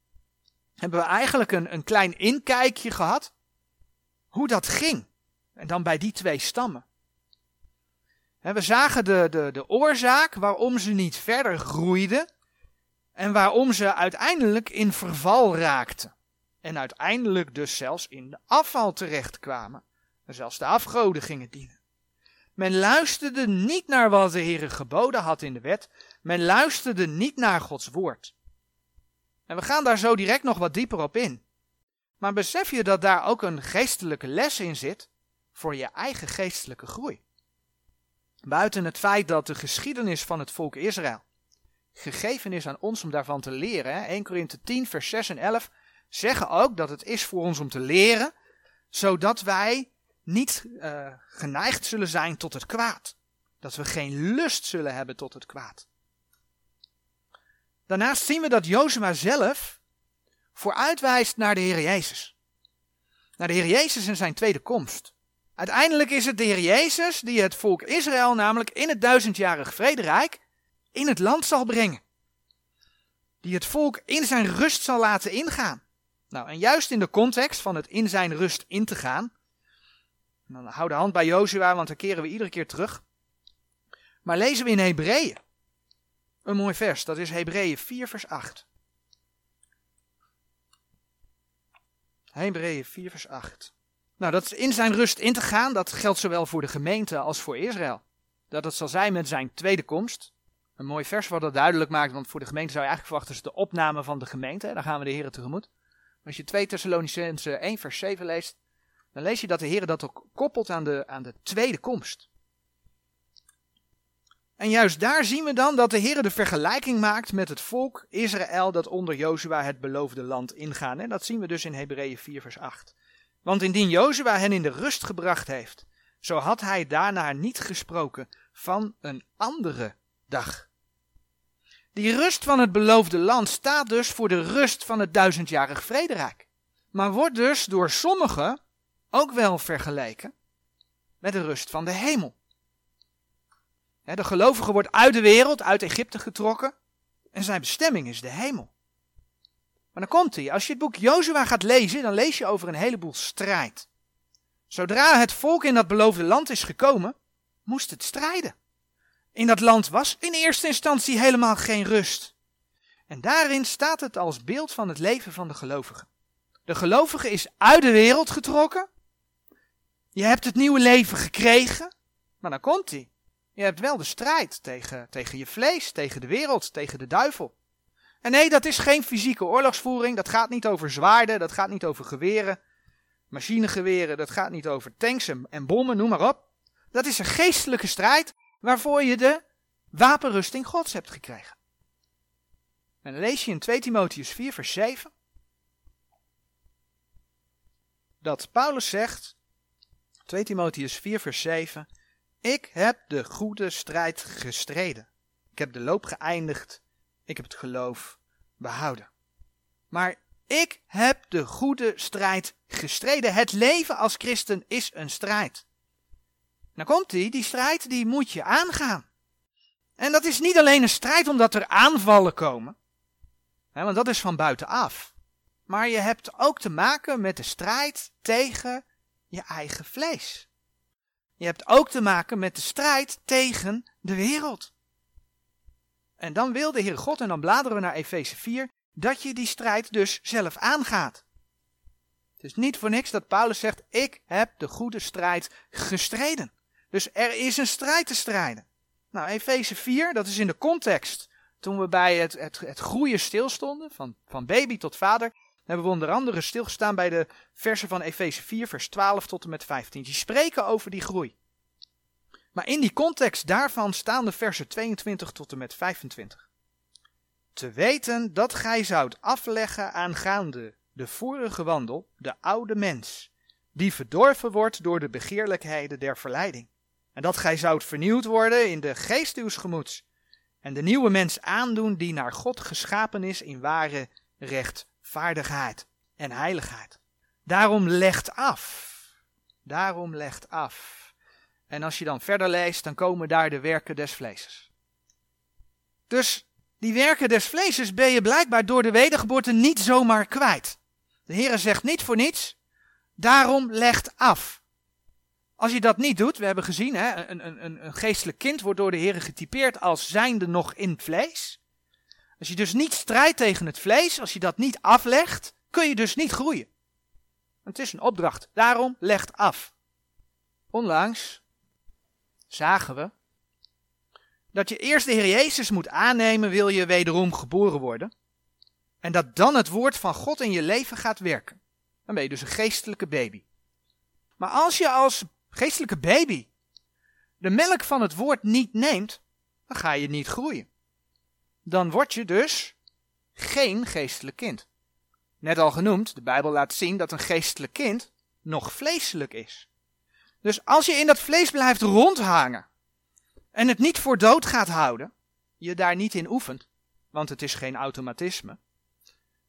hebben 0.78 1.00
we 1.00 1.06
eigenlijk 1.06 1.52
een, 1.52 1.74
een 1.74 1.84
klein 1.84 2.18
inkijkje 2.18 2.92
gehad 2.92 3.34
hoe 4.28 4.48
dat 4.48 4.68
ging. 4.68 5.06
En 5.54 5.68
dan 5.68 5.84
bij 5.84 5.98
die 5.98 6.12
twee 6.12 6.40
stammen. 6.40 6.86
En 8.40 8.54
we 8.54 8.62
zagen 8.62 9.06
de, 9.06 9.28
de, 9.30 9.50
de 9.52 9.70
oorzaak 9.70 10.36
waarom 10.36 10.80
ze 10.80 10.92
niet 10.92 11.16
verder 11.16 11.58
groeiden 11.58 12.32
en 13.14 13.34
waarom 13.34 13.74
ze 13.74 13.94
uiteindelijk 13.94 14.70
in 14.70 14.92
verval 14.92 15.58
raakten. 15.58 16.16
En 16.62 16.78
uiteindelijk 16.80 17.56
dus 17.56 17.78
zelfs 17.78 18.08
in 18.08 18.30
de 18.30 18.40
afval 18.46 18.94
terechtkwamen. 18.94 19.84
En 20.26 20.34
zelfs 20.34 20.58
de 20.58 20.66
afgoden 20.66 21.22
gingen 21.22 21.50
dienen. 21.50 21.80
Men 22.54 22.78
luisterde 22.78 23.48
niet 23.48 23.88
naar 23.88 24.10
wat 24.10 24.32
de 24.32 24.40
Heer 24.40 24.72
geboden 24.72 25.22
had 25.22 25.42
in 25.42 25.54
de 25.54 25.62
wet. 25.62 25.90
Men 26.22 26.44
luisterde 26.44 27.08
niet 27.08 27.36
naar 27.36 27.62
Gods 27.62 27.88
woord. 27.88 28.36
En 29.48 29.56
we 29.56 29.62
gaan 29.62 29.84
daar 29.84 29.98
zo 29.98 30.16
direct 30.16 30.44
nog 30.44 30.58
wat 30.58 30.74
dieper 30.74 31.00
op 31.00 31.18
in. 31.18 31.44
Maar 32.18 32.34
besef 32.34 32.72
je 32.72 32.84
dat 32.84 33.02
daar 33.02 33.26
ook 33.26 33.42
een 33.42 33.62
geestelijke 33.62 34.28
les 34.28 34.60
in 34.60 34.76
zit 34.76 35.10
voor 35.52 35.76
je 35.76 35.86
eigen 35.86 36.28
geestelijke 36.28 36.86
groei? 36.86 37.22
Buiten 38.42 38.86
het 38.86 38.98
feit 38.98 39.28
dat 39.28 39.48
de 39.48 39.56
geschiedenis 39.56 40.24
van 40.24 40.40
het 40.40 40.52
volk 40.52 40.76
Israël 40.76 41.26
gegeven 41.98 42.54
is 42.54 42.68
aan 42.68 42.80
ons 42.80 43.04
om 43.04 43.12
daarvan 43.12 43.42
te 43.42 43.52
leren. 43.52 43.94
Hè? 43.94 44.06
1 44.06 44.24
Korinthe 44.24 44.62
10, 44.62 44.88
vers 44.88 45.10
6 45.10 45.30
en 45.30 45.38
11 45.38 45.72
zeggen 46.10 46.50
ook 46.50 46.78
dat 46.78 46.90
het 46.90 47.04
is 47.04 47.26
voor 47.26 47.42
ons 47.42 47.60
om 47.60 47.70
te 47.70 47.80
leren, 47.80 48.34
zodat 48.90 49.42
wij 49.42 49.92
niet 50.24 50.66
uh, 50.66 51.14
geneigd 51.28 51.86
zullen 51.86 52.08
zijn 52.08 52.38
tot 52.38 52.54
het 52.54 52.66
kwaad. 52.66 53.16
Dat 53.60 53.76
we 53.76 53.86
geen 53.86 54.34
lust 54.36 54.66
zullen 54.66 54.96
hebben 54.96 55.16
tot 55.16 55.34
het 55.34 55.46
kwaad. 55.46 55.88
Daarnaast 57.88 58.24
zien 58.24 58.42
we 58.42 58.50
dat 58.50 58.66
Jozua 58.66 59.14
zelf 59.14 59.80
vooruitwijst 60.54 61.38
naar 61.38 61.56
de 61.56 61.62
Heer 61.62 61.82
Jezus. 61.82 62.36
Naar 63.38 63.48
de 63.48 63.54
Heer 63.54 63.66
Jezus 63.66 64.08
en 64.08 64.16
zijn 64.16 64.34
tweede 64.34 64.60
komst. 64.60 65.14
Uiteindelijk 65.56 66.10
is 66.10 66.26
het 66.26 66.38
de 66.38 66.44
Heer 66.44 66.60
Jezus 66.60 67.20
die 67.20 67.42
het 67.42 67.56
volk 67.56 67.82
Israël 67.82 68.36
namelijk 68.36 68.70
in 68.70 68.90
het 68.90 69.02
duizendjarig 69.02 69.74
vrederijk 69.74 70.40
in 70.92 71.08
het 71.08 71.20
land 71.20 71.46
zal 71.46 71.66
brengen. 71.66 72.02
Die 73.42 73.54
het 73.54 73.66
volk 73.66 74.02
in 74.06 74.26
zijn 74.26 74.56
rust 74.56 74.84
zal 74.84 75.00
laten 75.00 75.32
ingaan. 75.32 75.84
Nou, 76.30 76.50
en 76.50 76.58
juist 76.58 76.92
in 76.92 77.00
de 77.00 77.10
context 77.10 77.62
van 77.62 77.76
het 77.76 77.88
in 77.88 78.10
zijn 78.10 78.36
rust 78.36 78.66
in 78.68 78.86
te 78.86 78.96
gaan. 78.96 79.34
Dan 80.48 80.66
hou 80.66 80.90
de 80.90 80.96
hand 80.96 81.14
bij 81.14 81.26
Jozua, 81.26 81.76
want 81.76 81.88
dan 81.88 81.98
keren 81.98 82.24
we 82.24 82.30
iedere 82.30 82.50
keer 82.50 82.68
terug. 82.68 83.04
Maar 84.24 84.38
lezen 84.38 84.66
we 84.66 84.72
in 84.72 84.80
Hebreeën. 84.80 85.38
Een 86.48 86.56
mooi 86.56 86.74
vers, 86.74 87.06
dat 87.06 87.18
is 87.18 87.30
Hebreeën 87.30 87.78
4 87.78 88.08
vers 88.08 88.28
8. 88.28 88.68
Hebreeën 92.32 92.86
4 92.86 93.10
vers 93.10 93.28
8. 93.28 93.74
Nou, 94.18 94.32
dat 94.32 94.52
in 94.52 94.74
zijn 94.74 94.94
rust 94.94 95.20
in 95.20 95.34
te 95.34 95.42
gaan, 95.42 95.74
dat 95.74 95.94
geldt 95.94 96.20
zowel 96.20 96.46
voor 96.46 96.62
de 96.62 96.68
gemeente 96.68 97.18
als 97.18 97.42
voor 97.42 97.58
Israël. 97.58 98.02
Dat 98.50 98.64
het 98.64 98.74
zal 98.74 98.88
zijn 98.88 99.14
met 99.14 99.28
zijn 99.28 99.54
tweede 99.54 99.84
komst. 99.84 100.34
Een 100.76 100.86
mooi 100.86 101.06
vers 101.06 101.28
wat 101.28 101.42
dat 101.42 101.54
duidelijk 101.54 101.90
maakt, 101.90 102.14
want 102.14 102.28
voor 102.28 102.40
de 102.40 102.46
gemeente 102.46 102.72
zou 102.72 102.84
je 102.84 102.90
eigenlijk 102.90 103.08
verwachten, 103.08 103.36
is 103.36 103.52
de 103.52 103.62
opname 103.62 104.04
van 104.04 104.20
de 104.20 104.26
gemeente. 104.26 104.74
Daar 104.74 104.84
gaan 104.84 105.00
we 105.00 105.06
de 105.06 105.12
Heer 105.12 105.32
tegemoet. 105.32 105.70
Als 106.26 106.38
je 106.38 106.44
2 106.44 106.66
Thessalonicense 106.66 107.58
1 107.58 107.78
vers 107.78 107.98
7 107.98 108.26
leest, 108.26 108.58
dan 109.14 109.24
lees 109.24 109.42
je 109.42 109.48
dat 109.48 109.60
de 109.60 109.68
Heer 109.68 109.86
dat 109.86 110.04
ook 110.04 110.26
koppelt 110.34 110.70
aan 110.70 110.84
de, 110.84 111.08
aan 111.08 111.24
de 111.24 111.34
tweede 111.44 111.80
komst. 111.80 112.30
En 114.58 114.70
juist 114.70 115.00
daar 115.00 115.26
zien 115.26 115.44
we 115.44 115.54
dan 115.54 115.76
dat 115.76 115.90
de 115.90 115.98
Heer 115.98 116.22
de 116.22 116.32
vergelijking 116.32 117.00
maakt 117.00 117.34
met 117.34 117.50
het 117.50 117.62
volk 117.62 118.06
Israël 118.10 118.72
dat 118.72 118.88
onder 118.88 119.16
Jozua 119.16 119.64
het 119.64 119.80
beloofde 119.80 120.24
land 120.24 120.54
ingaan. 120.54 121.00
En 121.00 121.10
dat 121.10 121.26
zien 121.26 121.40
we 121.40 121.48
dus 121.48 121.66
in 121.66 121.74
Hebreeën 121.74 122.18
4 122.18 122.42
vers 122.42 122.58
8. 122.58 122.96
Want 123.42 123.62
indien 123.62 123.90
Jozua 123.90 124.38
hen 124.38 124.52
in 124.52 124.62
de 124.62 124.70
rust 124.70 125.04
gebracht 125.04 125.48
heeft, 125.48 125.86
zo 126.20 126.38
had 126.38 126.62
hij 126.62 126.88
daarna 126.88 127.32
niet 127.32 127.60
gesproken 127.60 128.30
van 128.52 128.96
een 129.02 129.24
andere 129.36 129.96
dag. 130.26 130.68
Die 131.94 132.16
rust 132.16 132.44
van 132.44 132.60
het 132.60 132.72
beloofde 132.72 133.18
land 133.18 133.50
staat 133.50 133.90
dus 133.90 134.12
voor 134.12 134.28
de 134.28 134.42
rust 134.42 134.86
van 134.86 135.00
het 135.00 135.14
duizendjarig 135.14 135.84
vrederijk. 135.84 136.48
Maar 136.90 137.12
wordt 137.12 137.36
dus 137.36 137.66
door 137.66 137.90
sommigen 137.90 138.62
ook 139.10 139.32
wel 139.32 139.58
vergeleken 139.58 140.34
met 141.20 141.34
de 141.34 141.42
rust 141.42 141.70
van 141.70 141.86
de 141.86 141.92
hemel. 141.92 142.37
De 144.16 144.24
gelovige 144.24 144.72
wordt 144.72 144.92
uit 144.92 145.14
de 145.14 145.22
wereld, 145.22 145.62
uit 145.62 145.84
Egypte 145.84 146.20
getrokken 146.20 146.74
en 147.32 147.44
zijn 147.44 147.60
bestemming 147.60 148.08
is 148.08 148.22
de 148.22 148.30
hemel. 148.30 148.72
Maar 149.92 150.08
dan 150.08 150.20
komt 150.20 150.36
hij. 150.36 150.52
Als 150.52 150.66
je 150.66 150.74
het 150.74 150.82
boek 150.82 150.96
Jozua 150.96 151.46
gaat 151.46 151.64
lezen, 151.64 152.02
dan 152.02 152.14
lees 152.14 152.38
je 152.38 152.46
over 152.46 152.68
een 152.68 152.74
heleboel 152.74 153.14
strijd. 153.14 153.88
Zodra 154.68 155.20
het 155.20 155.34
volk 155.34 155.64
in 155.64 155.74
dat 155.74 155.88
beloofde 155.88 156.24
land 156.24 156.50
is 156.50 156.64
gekomen, 156.64 157.16
moest 157.64 157.90
het 157.90 158.04
strijden. 158.04 158.56
In 159.32 159.48
dat 159.48 159.60
land 159.60 159.90
was 159.90 160.16
in 160.20 160.34
eerste 160.34 160.68
instantie 160.68 161.20
helemaal 161.20 161.56
geen 161.56 161.84
rust. 161.84 162.36
En 163.08 163.22
daarin 163.22 163.66
staat 163.66 164.00
het 164.00 164.18
als 164.18 164.44
beeld 164.44 164.72
van 164.72 164.88
het 164.88 165.00
leven 165.00 165.34
van 165.34 165.48
de 165.48 165.54
gelovige. 165.54 166.08
De 166.66 166.76
gelovige 166.76 167.32
is 167.32 167.48
uit 167.58 167.82
de 167.82 167.92
wereld 167.92 168.30
getrokken. 168.30 168.90
Je 170.10 170.24
hebt 170.24 170.44
het 170.44 170.56
nieuwe 170.56 170.80
leven 170.80 171.18
gekregen, 171.18 171.96
maar 172.40 172.52
dan 172.52 172.60
komt 172.60 172.90
hij. 172.90 173.10
Je 173.58 173.64
hebt 173.64 173.80
wel 173.80 173.98
de 173.98 174.04
strijd 174.04 174.64
tegen, 174.64 175.10
tegen 175.10 175.38
je 175.38 175.46
vlees, 175.46 175.92
tegen 175.92 176.22
de 176.22 176.28
wereld, 176.28 176.74
tegen 176.74 177.00
de 177.00 177.08
duivel. 177.08 177.58
En 178.22 178.32
nee, 178.32 178.50
dat 178.50 178.66
is 178.66 178.78
geen 178.78 179.04
fysieke 179.04 179.46
oorlogsvoering. 179.46 180.16
Dat 180.16 180.30
gaat 180.30 180.50
niet 180.50 180.68
over 180.68 180.92
zwaarden, 180.92 181.40
dat 181.40 181.52
gaat 181.52 181.70
niet 181.70 181.86
over 181.86 182.06
geweren, 182.06 182.60
machinegeweren, 183.28 184.18
dat 184.18 184.30
gaat 184.30 184.52
niet 184.52 184.68
over 184.68 184.98
tanks 184.98 185.28
en, 185.28 185.48
en 185.50 185.66
bommen, 185.66 185.98
noem 185.98 186.10
maar 186.10 186.28
op. 186.28 186.44
Dat 186.92 187.06
is 187.06 187.20
een 187.20 187.26
geestelijke 187.26 187.88
strijd 187.88 188.34
waarvoor 188.60 189.04
je 189.04 189.18
de 189.18 189.44
wapenrusting 189.90 190.68
Gods 190.68 190.94
hebt 190.94 191.12
gekregen. 191.12 191.58
En 193.02 193.12
dan 193.12 193.22
lees 193.22 193.46
je 193.46 193.52
in 193.52 193.60
2 193.60 193.80
Timotheus 193.80 194.30
4, 194.30 194.54
vers 194.54 194.72
7 194.72 195.12
dat 198.20 198.52
Paulus 198.52 198.90
zegt, 198.90 199.38
2 200.26 200.44
Timotheus 200.44 200.96
4, 200.96 201.20
vers 201.20 201.42
7, 201.42 201.88
ik 202.42 202.70
heb 202.74 203.00
de 203.08 203.24
goede 203.24 203.70
strijd 203.70 204.22
gestreden. 204.22 205.08
Ik 205.52 205.60
heb 205.60 205.74
de 205.74 205.80
loop 205.80 206.06
geëindigd. 206.06 206.82
Ik 207.24 207.38
heb 207.38 207.46
het 207.46 207.56
geloof 207.56 208.20
behouden. 208.58 209.10
Maar 209.88 210.16
ik 210.48 210.82
heb 210.86 211.26
de 211.30 211.46
goede 211.46 211.94
strijd 211.96 212.56
gestreden. 212.68 213.34
Het 213.34 213.52
leven 213.52 213.98
als 213.98 214.16
christen 214.18 214.64
is 214.68 214.92
een 214.94 215.10
strijd. 215.10 215.66
Dan 216.76 216.86
komt 216.86 217.10
die, 217.10 217.30
die 217.30 217.44
strijd 217.44 217.90
die 217.90 218.06
moet 218.06 218.32
je 218.32 218.44
aangaan. 218.44 219.10
En 219.96 220.12
dat 220.12 220.24
is 220.24 220.40
niet 220.40 220.58
alleen 220.58 220.82
een 220.82 220.90
strijd 220.90 221.28
omdat 221.28 221.56
er 221.56 221.68
aanvallen 221.68 222.34
komen. 222.34 222.78
Hè, 223.72 223.84
want 223.84 223.96
dat 223.96 224.08
is 224.08 224.20
van 224.20 224.36
buitenaf. 224.36 225.14
Maar 225.64 225.88
je 225.90 225.98
hebt 225.98 226.40
ook 226.40 226.60
te 226.60 226.70
maken 226.70 227.22
met 227.22 227.38
de 227.38 227.44
strijd 227.44 228.12
tegen 228.22 228.86
je 229.28 229.42
eigen 229.42 229.86
vlees. 229.86 230.47
Je 231.38 231.46
hebt 231.46 231.68
ook 231.68 231.90
te 231.90 232.02
maken 232.02 232.40
met 232.40 232.56
de 232.56 232.62
strijd 232.62 233.20
tegen 233.26 233.84
de 234.00 234.16
wereld. 234.16 234.74
En 236.16 236.34
dan 236.34 236.54
wil 236.54 236.72
de 236.72 236.82
Heer 236.82 236.98
God, 236.98 237.22
en 237.22 237.28
dan 237.28 237.40
bladeren 237.40 237.78
we 237.78 237.84
naar 237.84 237.94
Efeze 237.94 238.36
4, 238.36 238.70
dat 238.94 239.22
je 239.22 239.34
die 239.34 239.46
strijd 239.46 239.92
dus 239.92 240.20
zelf 240.22 240.58
aangaat. 240.58 241.26
Het 242.36 242.46
is 242.46 242.56
niet 242.56 242.78
voor 242.78 242.90
niks 242.90 243.12
dat 243.12 243.28
Paulus 243.28 243.60
zegt, 243.60 243.82
ik 243.90 244.22
heb 244.26 244.54
de 244.58 244.68
goede 244.68 245.00
strijd 245.00 245.50
gestreden. 245.70 246.52
Dus 246.90 247.10
er 247.14 247.34
is 247.34 247.58
een 247.58 247.68
strijd 247.68 248.08
te 248.08 248.16
strijden. 248.16 248.68
Nou, 249.10 249.28
Efeze 249.28 249.76
4, 249.76 250.14
dat 250.14 250.28
is 250.28 250.38
in 250.38 250.48
de 250.48 250.58
context. 250.58 251.30
Toen 251.60 251.80
we 251.80 251.88
bij 251.88 252.18
het, 252.18 252.34
het, 252.40 252.80
groeien 252.80 253.20
stilstonden, 253.20 253.92
van, 253.92 254.16
van 254.26 254.46
baby 254.46 254.78
tot 254.78 254.96
vader, 254.96 255.34
hebben 255.68 255.86
we 255.86 255.92
onder 255.92 256.12
andere 256.12 256.42
stilgestaan 256.42 256.96
bij 256.96 257.10
de 257.10 257.28
versen 257.54 257.88
van 257.88 258.02
Efeze 258.02 258.42
4, 258.42 258.68
vers 258.68 258.90
12 258.90 259.28
tot 259.28 259.44
en 259.44 259.50
met 259.50 259.64
15. 259.64 260.04
Die 260.04 260.14
spreken 260.14 260.66
over 260.66 260.92
die 260.92 261.02
groei. 261.02 261.36
Maar 262.52 262.68
in 262.68 262.82
die 262.82 262.94
context 262.94 263.48
daarvan 263.48 263.94
staan 263.94 264.26
de 264.26 264.32
versen 264.32 264.68
22 264.68 265.32
tot 265.32 265.52
en 265.52 265.58
met 265.58 265.74
25. 265.74 266.50
Te 267.54 267.72
weten 267.72 268.34
dat 268.34 268.54
gij 268.54 268.84
zoudt 268.84 269.22
afleggen 269.22 269.94
aangaande 269.94 270.76
de 270.92 271.08
vorige 271.08 271.64
wandel, 271.64 272.08
de 272.18 272.34
oude 272.42 272.76
mens, 272.76 273.32
die 273.72 273.94
verdorven 273.94 274.52
wordt 274.52 274.84
door 274.84 275.00
de 275.00 275.10
begeerlijkheden 275.10 276.00
der 276.00 276.18
verleiding. 276.18 276.68
En 277.14 277.22
dat 277.22 277.38
gij 277.38 277.58
zoudt 277.58 277.84
vernieuwd 277.84 278.26
worden 278.26 278.70
in 278.70 278.80
de 278.80 278.96
geest 278.96 279.38
uws 279.38 279.56
gemoeds, 279.56 280.06
en 280.60 280.74
de 280.74 280.82
nieuwe 280.82 281.10
mens 281.10 281.42
aandoen 281.42 281.96
die 281.96 282.14
naar 282.14 282.34
God 282.34 282.60
geschapen 282.60 283.24
is 283.24 283.42
in 283.42 283.60
ware 283.60 284.10
rechtvaardigheid 285.08 285.88
en 286.16 286.32
heiligheid. 286.32 287.00
Daarom 287.44 287.90
legt 287.90 288.36
af. 288.36 288.96
Daarom 289.64 290.16
legt 290.16 290.50
af. 290.50 291.14
En 291.68 291.84
als 291.84 292.00
je 292.00 292.06
dan 292.06 292.22
verder 292.22 292.50
leest, 292.50 292.84
dan 292.84 292.96
komen 292.96 293.28
daar 293.28 293.50
de 293.50 293.60
werken 293.60 293.96
des 293.96 294.14
vleeses. 294.14 294.72
Dus 296.08 296.48
die 296.80 296.94
werken 296.94 297.30
des 297.30 297.46
vleeses 297.46 297.94
ben 297.94 298.12
je 298.12 298.22
blijkbaar 298.22 298.66
door 298.66 298.84
de 298.84 298.92
wedergeboorte 298.92 299.52
niet 299.52 299.80
zomaar 299.80 300.26
kwijt. 300.26 300.78
De 301.24 301.34
Heere 301.34 301.58
zegt 301.58 301.84
niet 301.84 302.04
voor 302.04 302.16
niets, 302.16 302.58
daarom 303.16 303.72
legt 303.72 304.16
af. 304.16 304.62
Als 305.56 305.72
je 305.72 305.82
dat 305.82 305.98
niet 305.98 306.18
doet, 306.18 306.38
we 306.38 306.46
hebben 306.46 306.64
gezien, 306.64 306.96
hè, 306.96 307.28
een, 307.30 307.48
een, 307.48 307.86
een 307.86 307.94
geestelijk 307.94 308.38
kind 308.38 308.62
wordt 308.62 308.80
door 308.80 308.92
de 308.92 309.00
Heere 309.00 309.22
getypeerd 309.22 309.80
als 309.80 310.10
zijnde 310.10 310.48
nog 310.48 310.74
in 310.74 311.00
vlees. 311.00 311.62
Als 312.40 312.48
je 312.48 312.56
dus 312.56 312.74
niet 312.74 312.94
strijdt 312.94 313.38
tegen 313.38 313.66
het 313.66 313.80
vlees, 313.80 314.20
als 314.20 314.34
je 314.34 314.40
dat 314.40 314.58
niet 314.58 314.78
aflegt, 314.82 315.54
kun 315.70 315.88
je 315.88 315.96
dus 315.96 316.16
niet 316.16 316.32
groeien. 316.32 316.68
Het 317.64 317.80
is 317.80 317.94
een 317.94 318.02
opdracht, 318.02 318.50
daarom 318.54 318.96
legt 319.00 319.34
af. 319.34 319.74
Onlangs 320.70 321.42
zagen 322.48 322.96
we 322.96 323.12
dat 324.52 324.70
je 324.70 324.78
eerst 324.78 325.06
de 325.06 325.12
Heer 325.12 325.28
Jezus 325.28 325.70
moet 325.70 325.90
aannemen, 325.90 326.50
wil 326.50 326.68
je 326.68 326.86
wederom 326.86 327.34
geboren 327.34 327.80
worden. 327.80 328.16
En 329.00 329.12
dat 329.12 329.36
dan 329.36 329.56
het 329.56 329.68
woord 329.68 329.98
van 329.98 330.14
God 330.14 330.42
in 330.42 330.52
je 330.52 330.62
leven 330.62 330.98
gaat 330.98 331.20
werken. 331.20 331.62
Dan 332.06 332.16
ben 332.16 332.24
je 332.24 332.30
dus 332.30 332.42
een 332.42 332.48
geestelijke 332.48 333.08
baby. 333.08 333.44
Maar 334.36 334.50
als 334.50 334.78
je 334.78 334.90
als 334.90 335.24
geestelijke 335.50 335.98
baby 335.98 336.48
de 337.38 337.50
melk 337.50 337.84
van 337.84 338.02
het 338.02 338.16
woord 338.16 338.44
niet 338.44 338.74
neemt, 338.74 339.22
dan 339.68 339.78
ga 339.78 339.92
je 339.92 340.10
niet 340.10 340.28
groeien. 340.28 340.70
Dan 341.70 341.92
word 341.92 342.14
je 342.14 342.26
dus 342.26 342.76
geen 343.34 343.86
geestelijk 343.86 344.36
kind. 344.36 344.68
Net 345.40 345.58
al 345.58 345.72
genoemd, 345.72 346.16
de 346.16 346.22
Bijbel 346.22 346.52
laat 346.52 346.74
zien 346.74 346.98
dat 346.98 347.12
een 347.12 347.20
geestelijk 347.20 347.74
kind 347.74 348.12
nog 348.42 348.74
vleeselijk 348.74 349.34
is. 349.34 349.70
Dus 350.42 350.66
als 350.66 350.86
je 350.86 350.92
in 350.92 351.08
dat 351.08 351.20
vlees 351.20 351.52
blijft 351.52 351.82
rondhangen 351.82 352.68
en 353.52 353.68
het 353.68 353.78
niet 353.78 354.00
voor 354.00 354.18
dood 354.18 354.46
gaat 354.46 354.68
houden, 354.68 355.14
je 355.58 355.76
daar 355.76 355.96
niet 355.96 356.16
in 356.16 356.30
oefent, 356.30 356.68
want 357.10 357.30
het 357.30 357.42
is 357.42 357.54
geen 357.54 357.76
automatisme, 357.76 358.58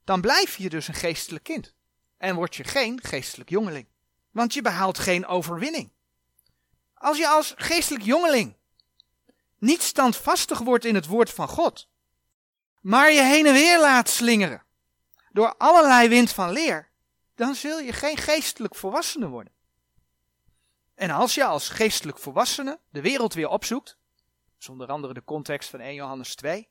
dan 0.04 0.20
blijf 0.20 0.56
je 0.56 0.68
dus 0.68 0.88
een 0.88 0.94
geestelijk 0.94 1.44
kind 1.44 1.74
en 2.16 2.34
word 2.34 2.56
je 2.56 2.64
geen 2.64 3.02
geestelijk 3.02 3.50
jongeling, 3.50 3.86
want 4.30 4.54
je 4.54 4.62
behaalt 4.62 4.98
geen 4.98 5.26
overwinning. 5.26 5.92
Als 6.94 7.18
je 7.18 7.28
als 7.28 7.54
geestelijk 7.56 8.04
jongeling 8.04 8.56
niet 9.58 9.82
standvastig 9.82 10.58
wordt 10.58 10.84
in 10.84 10.94
het 10.94 11.06
woord 11.06 11.30
van 11.30 11.48
God, 11.48 11.88
maar 12.80 13.12
je 13.12 13.22
heen 13.22 13.46
en 13.46 13.52
weer 13.52 13.80
laat 13.80 14.08
slingeren 14.08 14.62
door 15.32 15.54
allerlei 15.56 16.08
wind 16.08 16.32
van 16.32 16.50
leer, 16.50 16.90
dan 17.34 17.54
zul 17.54 17.78
je 17.78 17.92
geen 17.92 18.16
geestelijk 18.16 18.74
volwassene 18.74 19.28
worden. 19.28 19.52
En 20.94 21.10
als 21.10 21.34
je 21.34 21.44
als 21.44 21.68
geestelijk 21.68 22.18
volwassene 22.18 22.80
de 22.90 23.00
wereld 23.00 23.34
weer 23.34 23.48
opzoekt, 23.48 23.96
Dat 24.44 24.60
is 24.60 24.68
onder 24.68 24.88
andere 24.88 25.14
de 25.14 25.24
context 25.24 25.70
van 25.70 25.80
1 25.80 25.94
Johannes 25.94 26.34
2. 26.34 26.68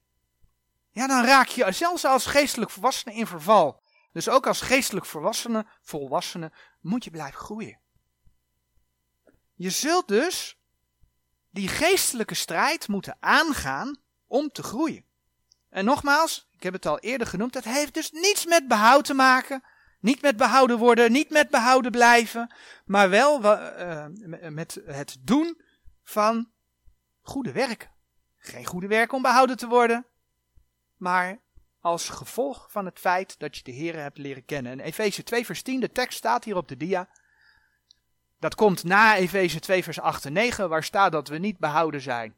Ja, 0.91 1.07
dan 1.07 1.23
raak 1.23 1.47
je 1.47 1.71
zelfs 1.71 2.05
als 2.05 2.25
geestelijk 2.25 2.71
volwassene 2.71 3.13
in 3.13 3.27
verval. 3.27 3.81
Dus 4.11 4.29
ook 4.29 4.47
als 4.47 4.61
geestelijk 4.61 5.05
volwassene, 5.05 5.65
volwassene 5.81 6.51
moet 6.81 7.03
je 7.03 7.09
blijven 7.09 7.39
groeien. 7.39 7.79
Je 9.53 9.69
zult 9.69 10.07
dus 10.07 10.57
die 11.51 11.67
geestelijke 11.67 12.35
strijd 12.35 12.87
moeten 12.87 13.17
aangaan 13.19 13.97
om 14.27 14.49
te 14.49 14.63
groeien. 14.63 15.06
En 15.77 15.85
nogmaals, 15.85 16.47
ik 16.51 16.63
heb 16.63 16.73
het 16.73 16.85
al 16.85 16.99
eerder 16.99 17.27
genoemd, 17.27 17.53
het 17.53 17.63
heeft 17.63 17.93
dus 17.93 18.11
niets 18.11 18.45
met 18.45 18.67
behoud 18.67 19.05
te 19.05 19.13
maken. 19.13 19.63
Niet 19.99 20.21
met 20.21 20.37
behouden 20.37 20.77
worden, 20.77 21.11
niet 21.11 21.29
met 21.29 21.49
behouden 21.49 21.91
blijven, 21.91 22.53
maar 22.85 23.09
wel 23.09 23.43
uh, 23.43 24.05
met 24.49 24.81
het 24.85 25.17
doen 25.21 25.61
van 26.03 26.49
goede 27.21 27.51
werken. 27.51 27.91
Geen 28.37 28.65
goede 28.65 28.87
werken 28.87 29.15
om 29.15 29.21
behouden 29.21 29.57
te 29.57 29.67
worden, 29.67 30.05
maar 30.95 31.39
als 31.81 32.09
gevolg 32.09 32.67
van 32.71 32.85
het 32.85 32.99
feit 32.99 33.39
dat 33.39 33.57
je 33.57 33.63
de 33.63 33.71
Heer 33.71 33.95
hebt 33.95 34.17
leren 34.17 34.45
kennen. 34.45 34.71
En 34.71 34.79
Efeze 34.79 35.23
2 35.23 35.45
vers 35.45 35.61
10, 35.61 35.79
de 35.79 35.91
tekst 35.91 36.17
staat 36.17 36.43
hier 36.43 36.55
op 36.55 36.67
de 36.67 36.77
dia. 36.77 37.09
Dat 38.39 38.55
komt 38.55 38.83
na 38.83 39.15
Efeze 39.15 39.59
2 39.59 39.83
vers 39.83 39.99
8 39.99 40.25
en 40.25 40.33
9, 40.33 40.69
waar 40.69 40.83
staat 40.83 41.11
dat 41.11 41.27
we 41.27 41.37
niet 41.37 41.57
behouden 41.57 42.01
zijn 42.01 42.35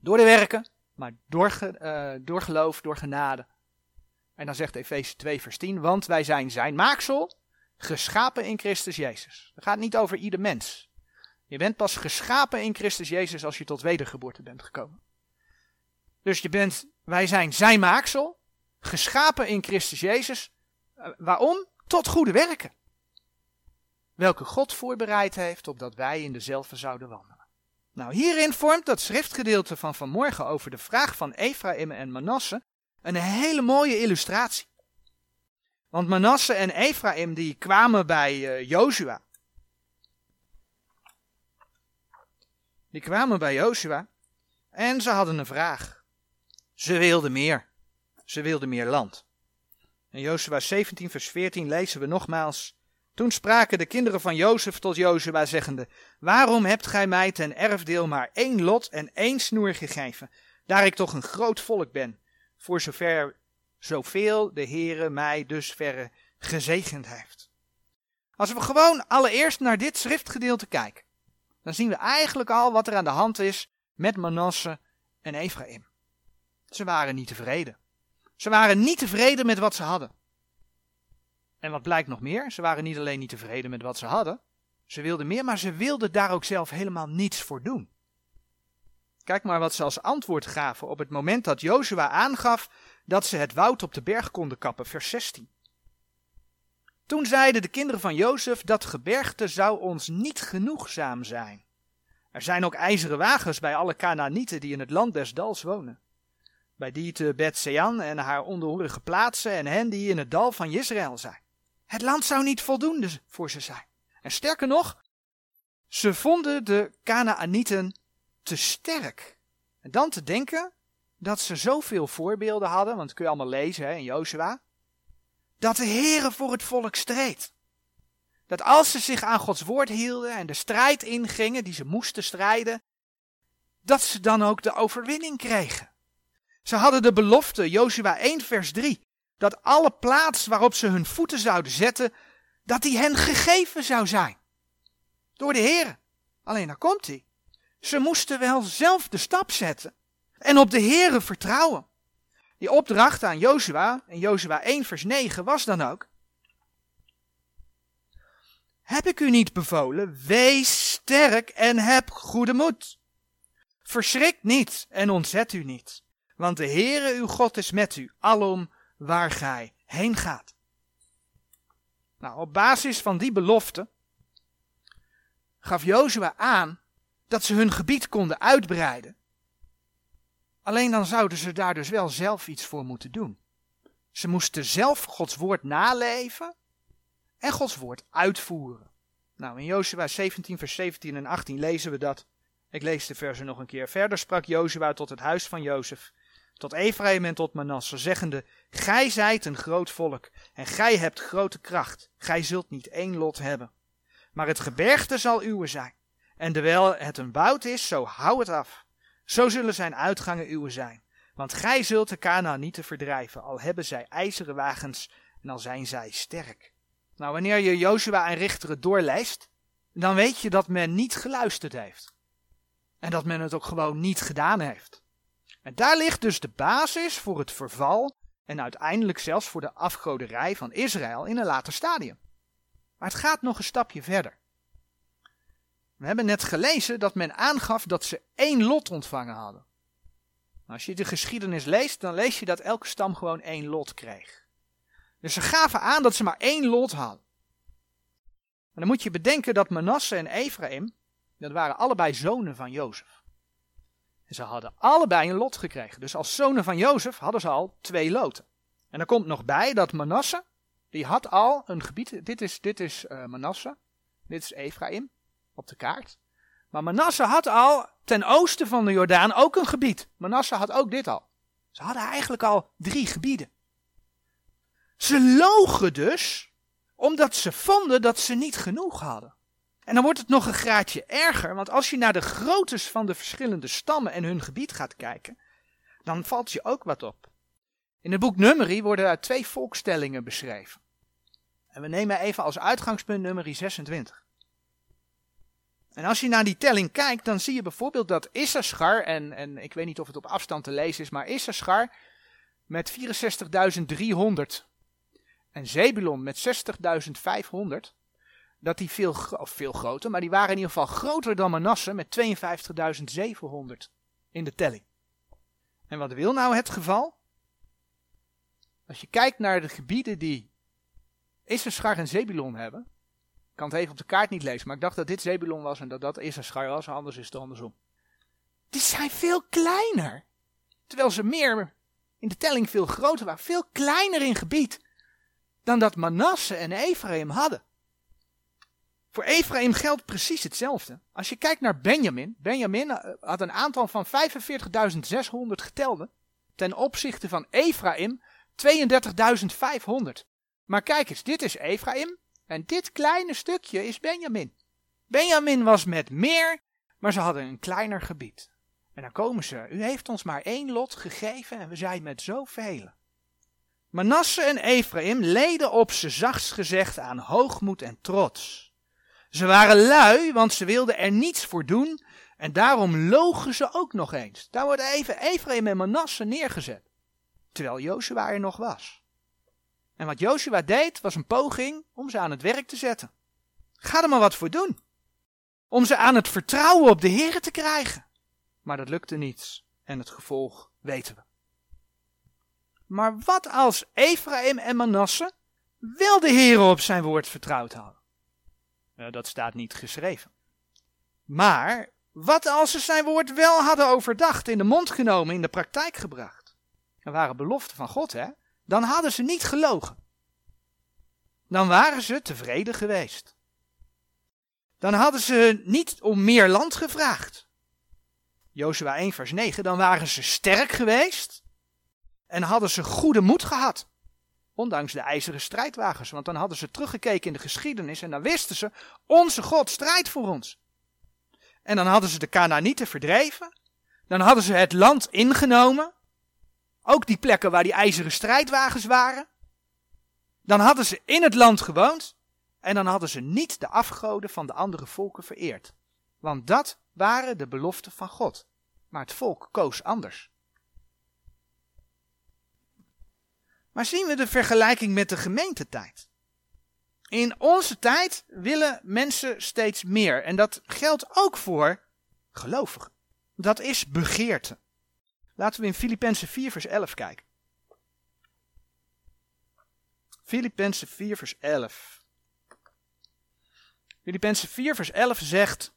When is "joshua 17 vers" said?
50.20-51.28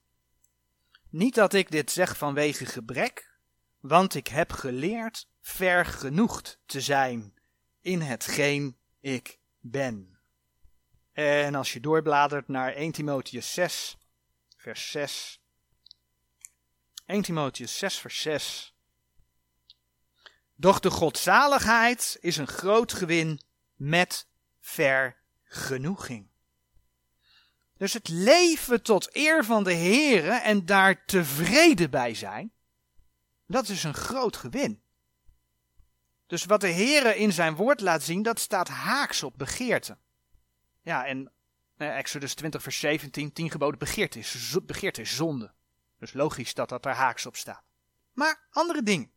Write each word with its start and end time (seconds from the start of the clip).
niet 1.09 1.35
dat 1.35 1.53
ik 1.53 1.71
dit 1.71 1.91
zeg 1.91 2.17
vanwege 2.17 2.65
gebrek, 2.65 3.37
want 3.79 4.15
ik 4.15 4.27
heb 4.27 4.51
geleerd 4.51 5.27
vergenoegd 5.41 6.59
te 6.65 6.81
zijn 6.81 7.38
in 7.81 8.01
hetgeen 8.01 8.77
ik 8.99 9.39
ben. 9.59 10.19
En 11.13 11.55
als 11.55 11.73
je 11.73 11.79
doorbladert 11.79 12.47
naar 12.47 12.73
1 12.73 12.91
Timotheus 12.91 13.53
6, 13.53 13.97
vers 14.57 14.91
6. 14.91 15.41
1 17.05 17.21
Timotheus 17.21 17.77
6, 17.77 17.97
vers 17.97 18.21
6. 18.21 18.73
Doch 20.55 20.79
de 20.79 20.89
godzaligheid 20.89 22.17
is 22.19 22.37
een 22.37 22.47
groot 22.47 22.93
gewin 22.93 23.41
met 23.75 24.27
vergenoeging. 24.59 26.27
Dus 27.77 27.93
het 27.93 28.07
leven 28.07 28.83
tot 28.83 29.15
eer 29.15 29.45
van 29.45 29.63
de 29.63 29.73
Here 29.73 30.31
en 30.31 30.65
daar 30.65 31.05
tevreden 31.05 31.89
bij 31.89 32.13
zijn, 32.13 32.51
dat 33.47 33.67
is 33.69 33.83
een 33.83 33.93
groot 33.93 34.37
gewin. 34.37 34.81
Dus 36.29 36.45
wat 36.45 36.61
de 36.61 36.71
Heere 36.71 37.15
in 37.15 37.33
zijn 37.33 37.55
woord 37.55 37.81
laat 37.81 38.03
zien, 38.03 38.21
dat 38.21 38.39
staat 38.39 38.67
haaks 38.67 39.23
op 39.23 39.37
begeerte. 39.37 39.97
Ja, 40.81 41.05
en 41.05 41.31
eh, 41.77 41.97
Exodus 41.97 42.33
20 42.33 42.61
vers 42.63 42.79
17, 42.79 43.33
10 43.33 43.51
geboden 43.51 43.79
begeerte 43.79 44.19
is, 44.19 44.57
begeerte 44.63 45.05
zonde. 45.05 45.51
Dus 45.99 46.13
logisch 46.13 46.53
dat 46.53 46.69
dat 46.69 46.85
er 46.85 46.93
haaks 46.93 47.25
op 47.25 47.35
staat. 47.35 47.63
Maar 48.13 48.47
andere 48.51 48.83
dingen. 48.83 49.11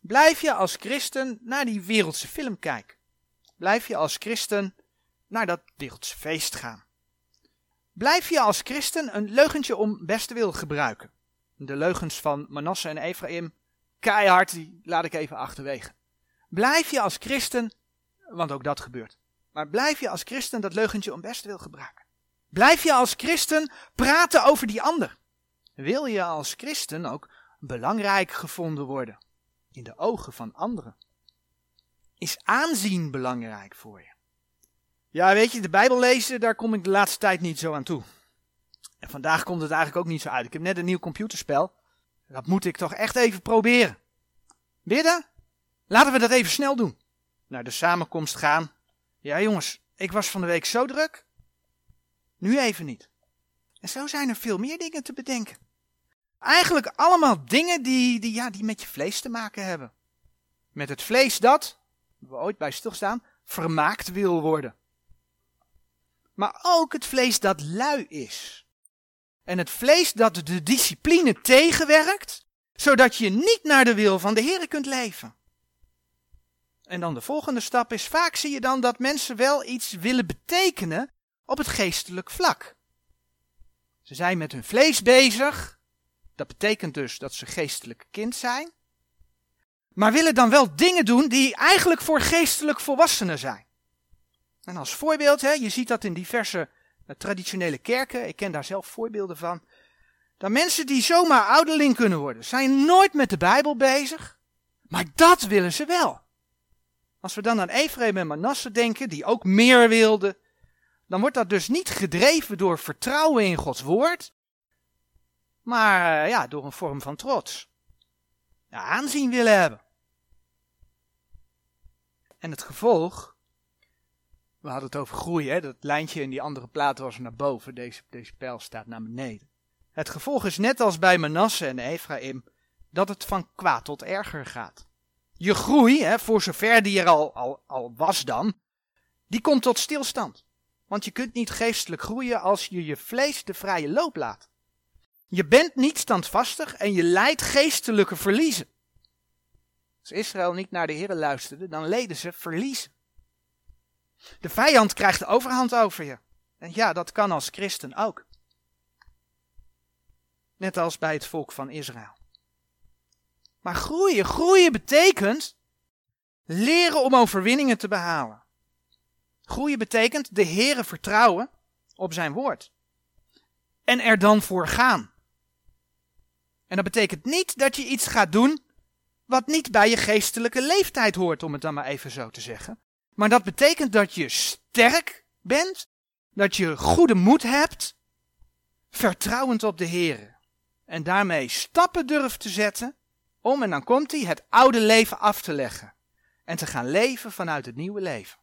Blijf 0.00 0.40
je 0.40 0.52
als 0.52 0.76
christen 0.76 1.38
naar 1.42 1.64
die 1.64 1.82
wereldse 1.82 2.28
film 2.28 2.58
kijken. 2.58 2.96
Blijf 3.56 3.88
je 3.88 3.96
als 3.96 4.16
christen 4.16 4.74
naar 5.26 5.46
dat 5.46 5.60
wereldse 5.76 6.16
feest 6.16 6.54
gaan. 6.54 6.84
Blijf 7.92 8.28
je 8.28 8.40
als 8.40 8.60
christen 8.60 9.16
een 9.16 9.30
leugentje 9.30 9.76
om 9.76 10.06
beste 10.06 10.34
wil 10.34 10.52
gebruiken. 10.52 11.10
De 11.54 11.76
leugens 11.76 12.20
van 12.20 12.46
Manasse 12.48 12.88
en 12.88 12.98
Ephraim 12.98 13.54
keihard, 13.98 14.50
die 14.50 14.80
laat 14.82 15.04
ik 15.04 15.14
even 15.14 15.36
achterwege. 15.36 15.92
Blijf 16.48 16.90
je 16.90 17.00
als 17.00 17.16
christen, 17.18 17.72
want 18.28 18.52
ook 18.52 18.64
dat 18.64 18.80
gebeurt, 18.80 19.18
maar 19.52 19.68
blijf 19.68 20.00
je 20.00 20.08
als 20.08 20.22
christen 20.22 20.60
dat 20.60 20.74
leugentje 20.74 21.12
om 21.12 21.20
best 21.20 21.44
wil 21.44 21.58
gebruiken. 21.58 22.04
Blijf 22.48 22.82
je 22.82 22.92
als 22.92 23.14
christen 23.16 23.72
praten 23.94 24.44
over 24.44 24.66
die 24.66 24.82
ander. 24.82 25.16
Wil 25.74 26.06
je 26.06 26.22
als 26.22 26.54
christen 26.56 27.06
ook 27.06 27.30
belangrijk 27.58 28.30
gevonden 28.30 28.84
worden 28.84 29.18
in 29.72 29.84
de 29.84 29.98
ogen 29.98 30.32
van 30.32 30.54
anderen? 30.54 30.96
Is 32.18 32.38
aanzien 32.42 33.10
belangrijk 33.10 33.74
voor 33.74 34.00
je? 34.00 34.14
Ja, 35.10 35.34
weet 35.34 35.52
je, 35.52 35.60
de 35.60 35.70
Bijbel 35.70 35.98
lezen, 35.98 36.40
daar 36.40 36.54
kom 36.54 36.74
ik 36.74 36.84
de 36.84 36.90
laatste 36.90 37.18
tijd 37.18 37.40
niet 37.40 37.58
zo 37.58 37.74
aan 37.74 37.82
toe. 37.82 38.02
En 38.98 39.10
vandaag 39.10 39.42
komt 39.42 39.62
het 39.62 39.70
eigenlijk 39.70 40.06
ook 40.06 40.12
niet 40.12 40.22
zo 40.22 40.28
uit. 40.28 40.46
Ik 40.46 40.52
heb 40.52 40.62
net 40.62 40.78
een 40.78 40.84
nieuw 40.84 40.98
computerspel. 40.98 41.72
Dat 42.28 42.46
moet 42.46 42.64
ik 42.64 42.76
toch 42.76 42.94
echt 42.94 43.16
even 43.16 43.42
proberen. 43.42 43.98
Bidden? 44.82 45.26
Laten 45.86 46.12
we 46.12 46.18
dat 46.18 46.30
even 46.30 46.50
snel 46.50 46.76
doen. 46.76 46.98
Naar 47.46 47.64
de 47.64 47.70
samenkomst 47.70 48.36
gaan. 48.36 48.72
Ja, 49.18 49.40
jongens, 49.40 49.80
ik 49.94 50.12
was 50.12 50.30
van 50.30 50.40
de 50.40 50.46
week 50.46 50.64
zo 50.64 50.86
druk. 50.86 51.26
Nu 52.38 52.58
even 52.58 52.84
niet. 52.84 53.08
En 53.80 53.88
zo 53.88 54.06
zijn 54.06 54.28
er 54.28 54.36
veel 54.36 54.58
meer 54.58 54.78
dingen 54.78 55.02
te 55.02 55.12
bedenken. 55.12 55.56
Eigenlijk 56.38 56.86
allemaal 56.86 57.44
dingen 57.44 57.82
die, 57.82 58.20
die, 58.20 58.34
ja, 58.34 58.50
die 58.50 58.64
met 58.64 58.80
je 58.80 58.86
vlees 58.86 59.20
te 59.20 59.28
maken 59.28 59.64
hebben. 59.64 59.92
Met 60.72 60.88
het 60.88 61.02
vlees 61.02 61.38
dat, 61.38 61.78
we 62.18 62.34
ooit 62.34 62.58
bij 62.58 62.70
stilstaan, 62.70 63.22
vermaakt 63.44 64.12
wil 64.12 64.40
worden. 64.40 64.74
Maar 66.34 66.58
ook 66.62 66.92
het 66.92 67.06
vlees 67.06 67.40
dat 67.40 67.62
lui 67.62 68.04
is. 68.08 68.65
En 69.46 69.58
het 69.58 69.70
vlees 69.70 70.12
dat 70.12 70.34
de 70.34 70.62
discipline 70.62 71.40
tegenwerkt, 71.40 72.46
zodat 72.72 73.16
je 73.16 73.30
niet 73.30 73.60
naar 73.62 73.84
de 73.84 73.94
wil 73.94 74.18
van 74.18 74.34
de 74.34 74.40
Heer 74.40 74.68
kunt 74.68 74.86
leven. 74.86 75.36
En 76.82 77.00
dan 77.00 77.14
de 77.14 77.20
volgende 77.20 77.60
stap 77.60 77.92
is, 77.92 78.06
vaak 78.06 78.36
zie 78.36 78.52
je 78.52 78.60
dan 78.60 78.80
dat 78.80 78.98
mensen 78.98 79.36
wel 79.36 79.64
iets 79.64 79.92
willen 79.92 80.26
betekenen 80.26 81.10
op 81.44 81.58
het 81.58 81.68
geestelijk 81.68 82.30
vlak. 82.30 82.74
Ze 84.02 84.14
zijn 84.14 84.38
met 84.38 84.52
hun 84.52 84.64
vlees 84.64 85.02
bezig. 85.02 85.78
Dat 86.34 86.46
betekent 86.46 86.94
dus 86.94 87.18
dat 87.18 87.34
ze 87.34 87.46
geestelijk 87.46 88.06
kind 88.10 88.34
zijn. 88.34 88.72
Maar 89.88 90.12
willen 90.12 90.34
dan 90.34 90.50
wel 90.50 90.76
dingen 90.76 91.04
doen 91.04 91.28
die 91.28 91.54
eigenlijk 91.54 92.00
voor 92.00 92.20
geestelijk 92.20 92.80
volwassenen 92.80 93.38
zijn. 93.38 93.66
En 94.62 94.76
als 94.76 94.94
voorbeeld, 94.94 95.40
hè, 95.40 95.52
je 95.52 95.68
ziet 95.68 95.88
dat 95.88 96.04
in 96.04 96.14
diverse 96.14 96.68
traditionele 97.16 97.78
kerken, 97.78 98.28
ik 98.28 98.36
ken 98.36 98.52
daar 98.52 98.64
zelf 98.64 98.86
voorbeelden 98.86 99.36
van. 99.36 99.62
Dat 100.36 100.50
mensen 100.50 100.86
die 100.86 101.02
zomaar 101.02 101.46
ouderling 101.46 101.94
kunnen 101.94 102.18
worden, 102.18 102.44
zijn 102.44 102.84
nooit 102.84 103.12
met 103.12 103.30
de 103.30 103.36
Bijbel 103.36 103.76
bezig. 103.76 104.38
Maar 104.82 105.04
dat 105.14 105.42
willen 105.42 105.72
ze 105.72 105.84
wel. 105.84 106.20
Als 107.20 107.34
we 107.34 107.42
dan 107.42 107.60
aan 107.60 107.68
Ephraim 107.68 108.16
en 108.16 108.26
Manasse 108.26 108.70
denken, 108.70 109.08
die 109.08 109.24
ook 109.24 109.44
meer 109.44 109.88
wilden, 109.88 110.36
dan 111.06 111.20
wordt 111.20 111.36
dat 111.36 111.50
dus 111.50 111.68
niet 111.68 111.88
gedreven 111.88 112.58
door 112.58 112.78
vertrouwen 112.78 113.44
in 113.44 113.56
Gods 113.56 113.82
woord, 113.82 114.34
maar 115.62 116.22
eh, 116.22 116.28
ja, 116.28 116.46
door 116.46 116.64
een 116.64 116.72
vorm 116.72 117.00
van 117.00 117.16
trots. 117.16 117.70
Aanzien 118.70 119.30
willen 119.30 119.60
hebben. 119.60 119.80
En 122.38 122.50
het 122.50 122.62
gevolg, 122.62 123.35
we 124.66 124.72
hadden 124.72 124.90
het 124.90 125.00
over 125.00 125.16
groeien, 125.16 125.52
hè? 125.52 125.60
dat 125.60 125.76
lijntje 125.80 126.22
in 126.22 126.30
die 126.30 126.42
andere 126.42 126.66
plaat 126.66 126.98
was 126.98 127.18
naar 127.18 127.34
boven, 127.34 127.74
deze, 127.74 128.02
deze 128.10 128.34
pijl 128.34 128.58
staat 128.58 128.86
naar 128.86 129.02
beneden. 129.02 129.48
Het 129.92 130.08
gevolg 130.08 130.44
is 130.44 130.58
net 130.58 130.80
als 130.80 130.98
bij 130.98 131.18
Manasse 131.18 131.66
en 131.66 131.78
Ephraim, 131.78 132.44
dat 132.90 133.08
het 133.08 133.24
van 133.24 133.48
kwaad 133.54 133.84
tot 133.84 134.02
erger 134.02 134.46
gaat. 134.46 134.86
Je 135.32 135.54
groei, 135.54 136.02
hè, 136.02 136.18
voor 136.18 136.42
zover 136.42 136.82
die 136.82 137.00
er 137.00 137.06
al, 137.06 137.34
al, 137.34 137.62
al 137.66 137.92
was 137.96 138.24
dan, 138.24 138.54
die 139.26 139.40
komt 139.40 139.62
tot 139.62 139.78
stilstand. 139.78 140.44
Want 140.86 141.04
je 141.04 141.10
kunt 141.10 141.34
niet 141.34 141.50
geestelijk 141.50 142.02
groeien 142.02 142.40
als 142.40 142.66
je 142.66 142.84
je 142.84 142.96
vlees 142.96 143.44
de 143.44 143.54
vrije 143.54 143.88
loop 143.88 144.16
laat. 144.16 144.48
Je 145.28 145.46
bent 145.46 145.74
niet 145.74 145.98
standvastig 145.98 146.74
en 146.74 146.92
je 146.92 147.02
leidt 147.02 147.42
geestelijke 147.42 148.16
verliezen. 148.16 148.68
Als 150.00 150.10
Israël 150.10 150.52
niet 150.52 150.70
naar 150.70 150.86
de 150.86 150.92
Heer 150.92 151.14
luisterde, 151.14 151.68
dan 151.68 151.88
leden 151.88 152.16
ze 152.16 152.32
verliezen. 152.32 152.95
De 154.40 154.48
vijand 154.48 154.92
krijgt 154.92 155.18
de 155.18 155.26
overhand 155.26 155.74
over 155.74 156.04
je. 156.04 156.18
En 156.58 156.70
ja, 156.74 156.92
dat 156.92 157.12
kan 157.12 157.30
als 157.30 157.48
christen 157.48 157.94
ook. 157.94 158.26
Net 160.56 160.76
als 160.76 160.98
bij 160.98 161.12
het 161.12 161.26
volk 161.26 161.52
van 161.52 161.70
Israël. 161.70 162.18
Maar 163.60 163.74
groeien, 163.74 164.24
groeien 164.24 164.72
betekent 164.72 165.56
leren 166.44 167.02
om 167.02 167.14
overwinningen 167.14 167.78
te 167.78 167.88
behalen. 167.88 168.42
Groeien 169.42 169.78
betekent 169.78 170.34
de 170.34 170.44
Heere 170.44 170.84
vertrouwen 170.84 171.50
op 171.94 172.12
zijn 172.12 172.32
woord. 172.32 172.72
En 173.84 174.00
er 174.00 174.18
dan 174.18 174.42
voor 174.42 174.68
gaan. 174.68 175.12
En 176.66 176.76
dat 176.76 176.84
betekent 176.84 177.24
niet 177.24 177.58
dat 177.58 177.76
je 177.76 177.84
iets 177.84 178.06
gaat 178.06 178.32
doen 178.32 178.64
wat 179.24 179.46
niet 179.46 179.70
bij 179.70 179.90
je 179.90 179.96
geestelijke 179.96 180.62
leeftijd 180.62 181.14
hoort, 181.14 181.42
om 181.42 181.52
het 181.52 181.62
dan 181.62 181.74
maar 181.74 181.84
even 181.84 182.10
zo 182.10 182.30
te 182.30 182.40
zeggen. 182.40 182.80
Maar 183.16 183.28
dat 183.28 183.44
betekent 183.44 183.92
dat 183.92 184.14
je 184.14 184.28
sterk 184.28 185.24
bent, 185.40 185.88
dat 186.32 186.56
je 186.56 186.76
goede 186.76 187.14
moed 187.14 187.42
hebt, 187.42 187.96
vertrouwend 188.90 189.62
op 189.62 189.78
de 189.78 189.84
Heer. 189.84 190.38
En 190.84 191.02
daarmee 191.02 191.48
stappen 191.48 192.06
durft 192.06 192.40
te 192.40 192.48
zetten 192.48 192.96
om, 193.40 193.62
en 193.62 193.70
dan 193.70 193.84
komt 193.84 194.10
hij, 194.10 194.20
het 194.20 194.44
oude 194.48 194.80
leven 194.80 195.18
af 195.18 195.42
te 195.42 195.52
leggen. 195.52 195.94
En 196.44 196.56
te 196.56 196.66
gaan 196.66 196.90
leven 196.90 197.32
vanuit 197.32 197.66
het 197.66 197.76
nieuwe 197.76 198.00
leven. 198.00 198.38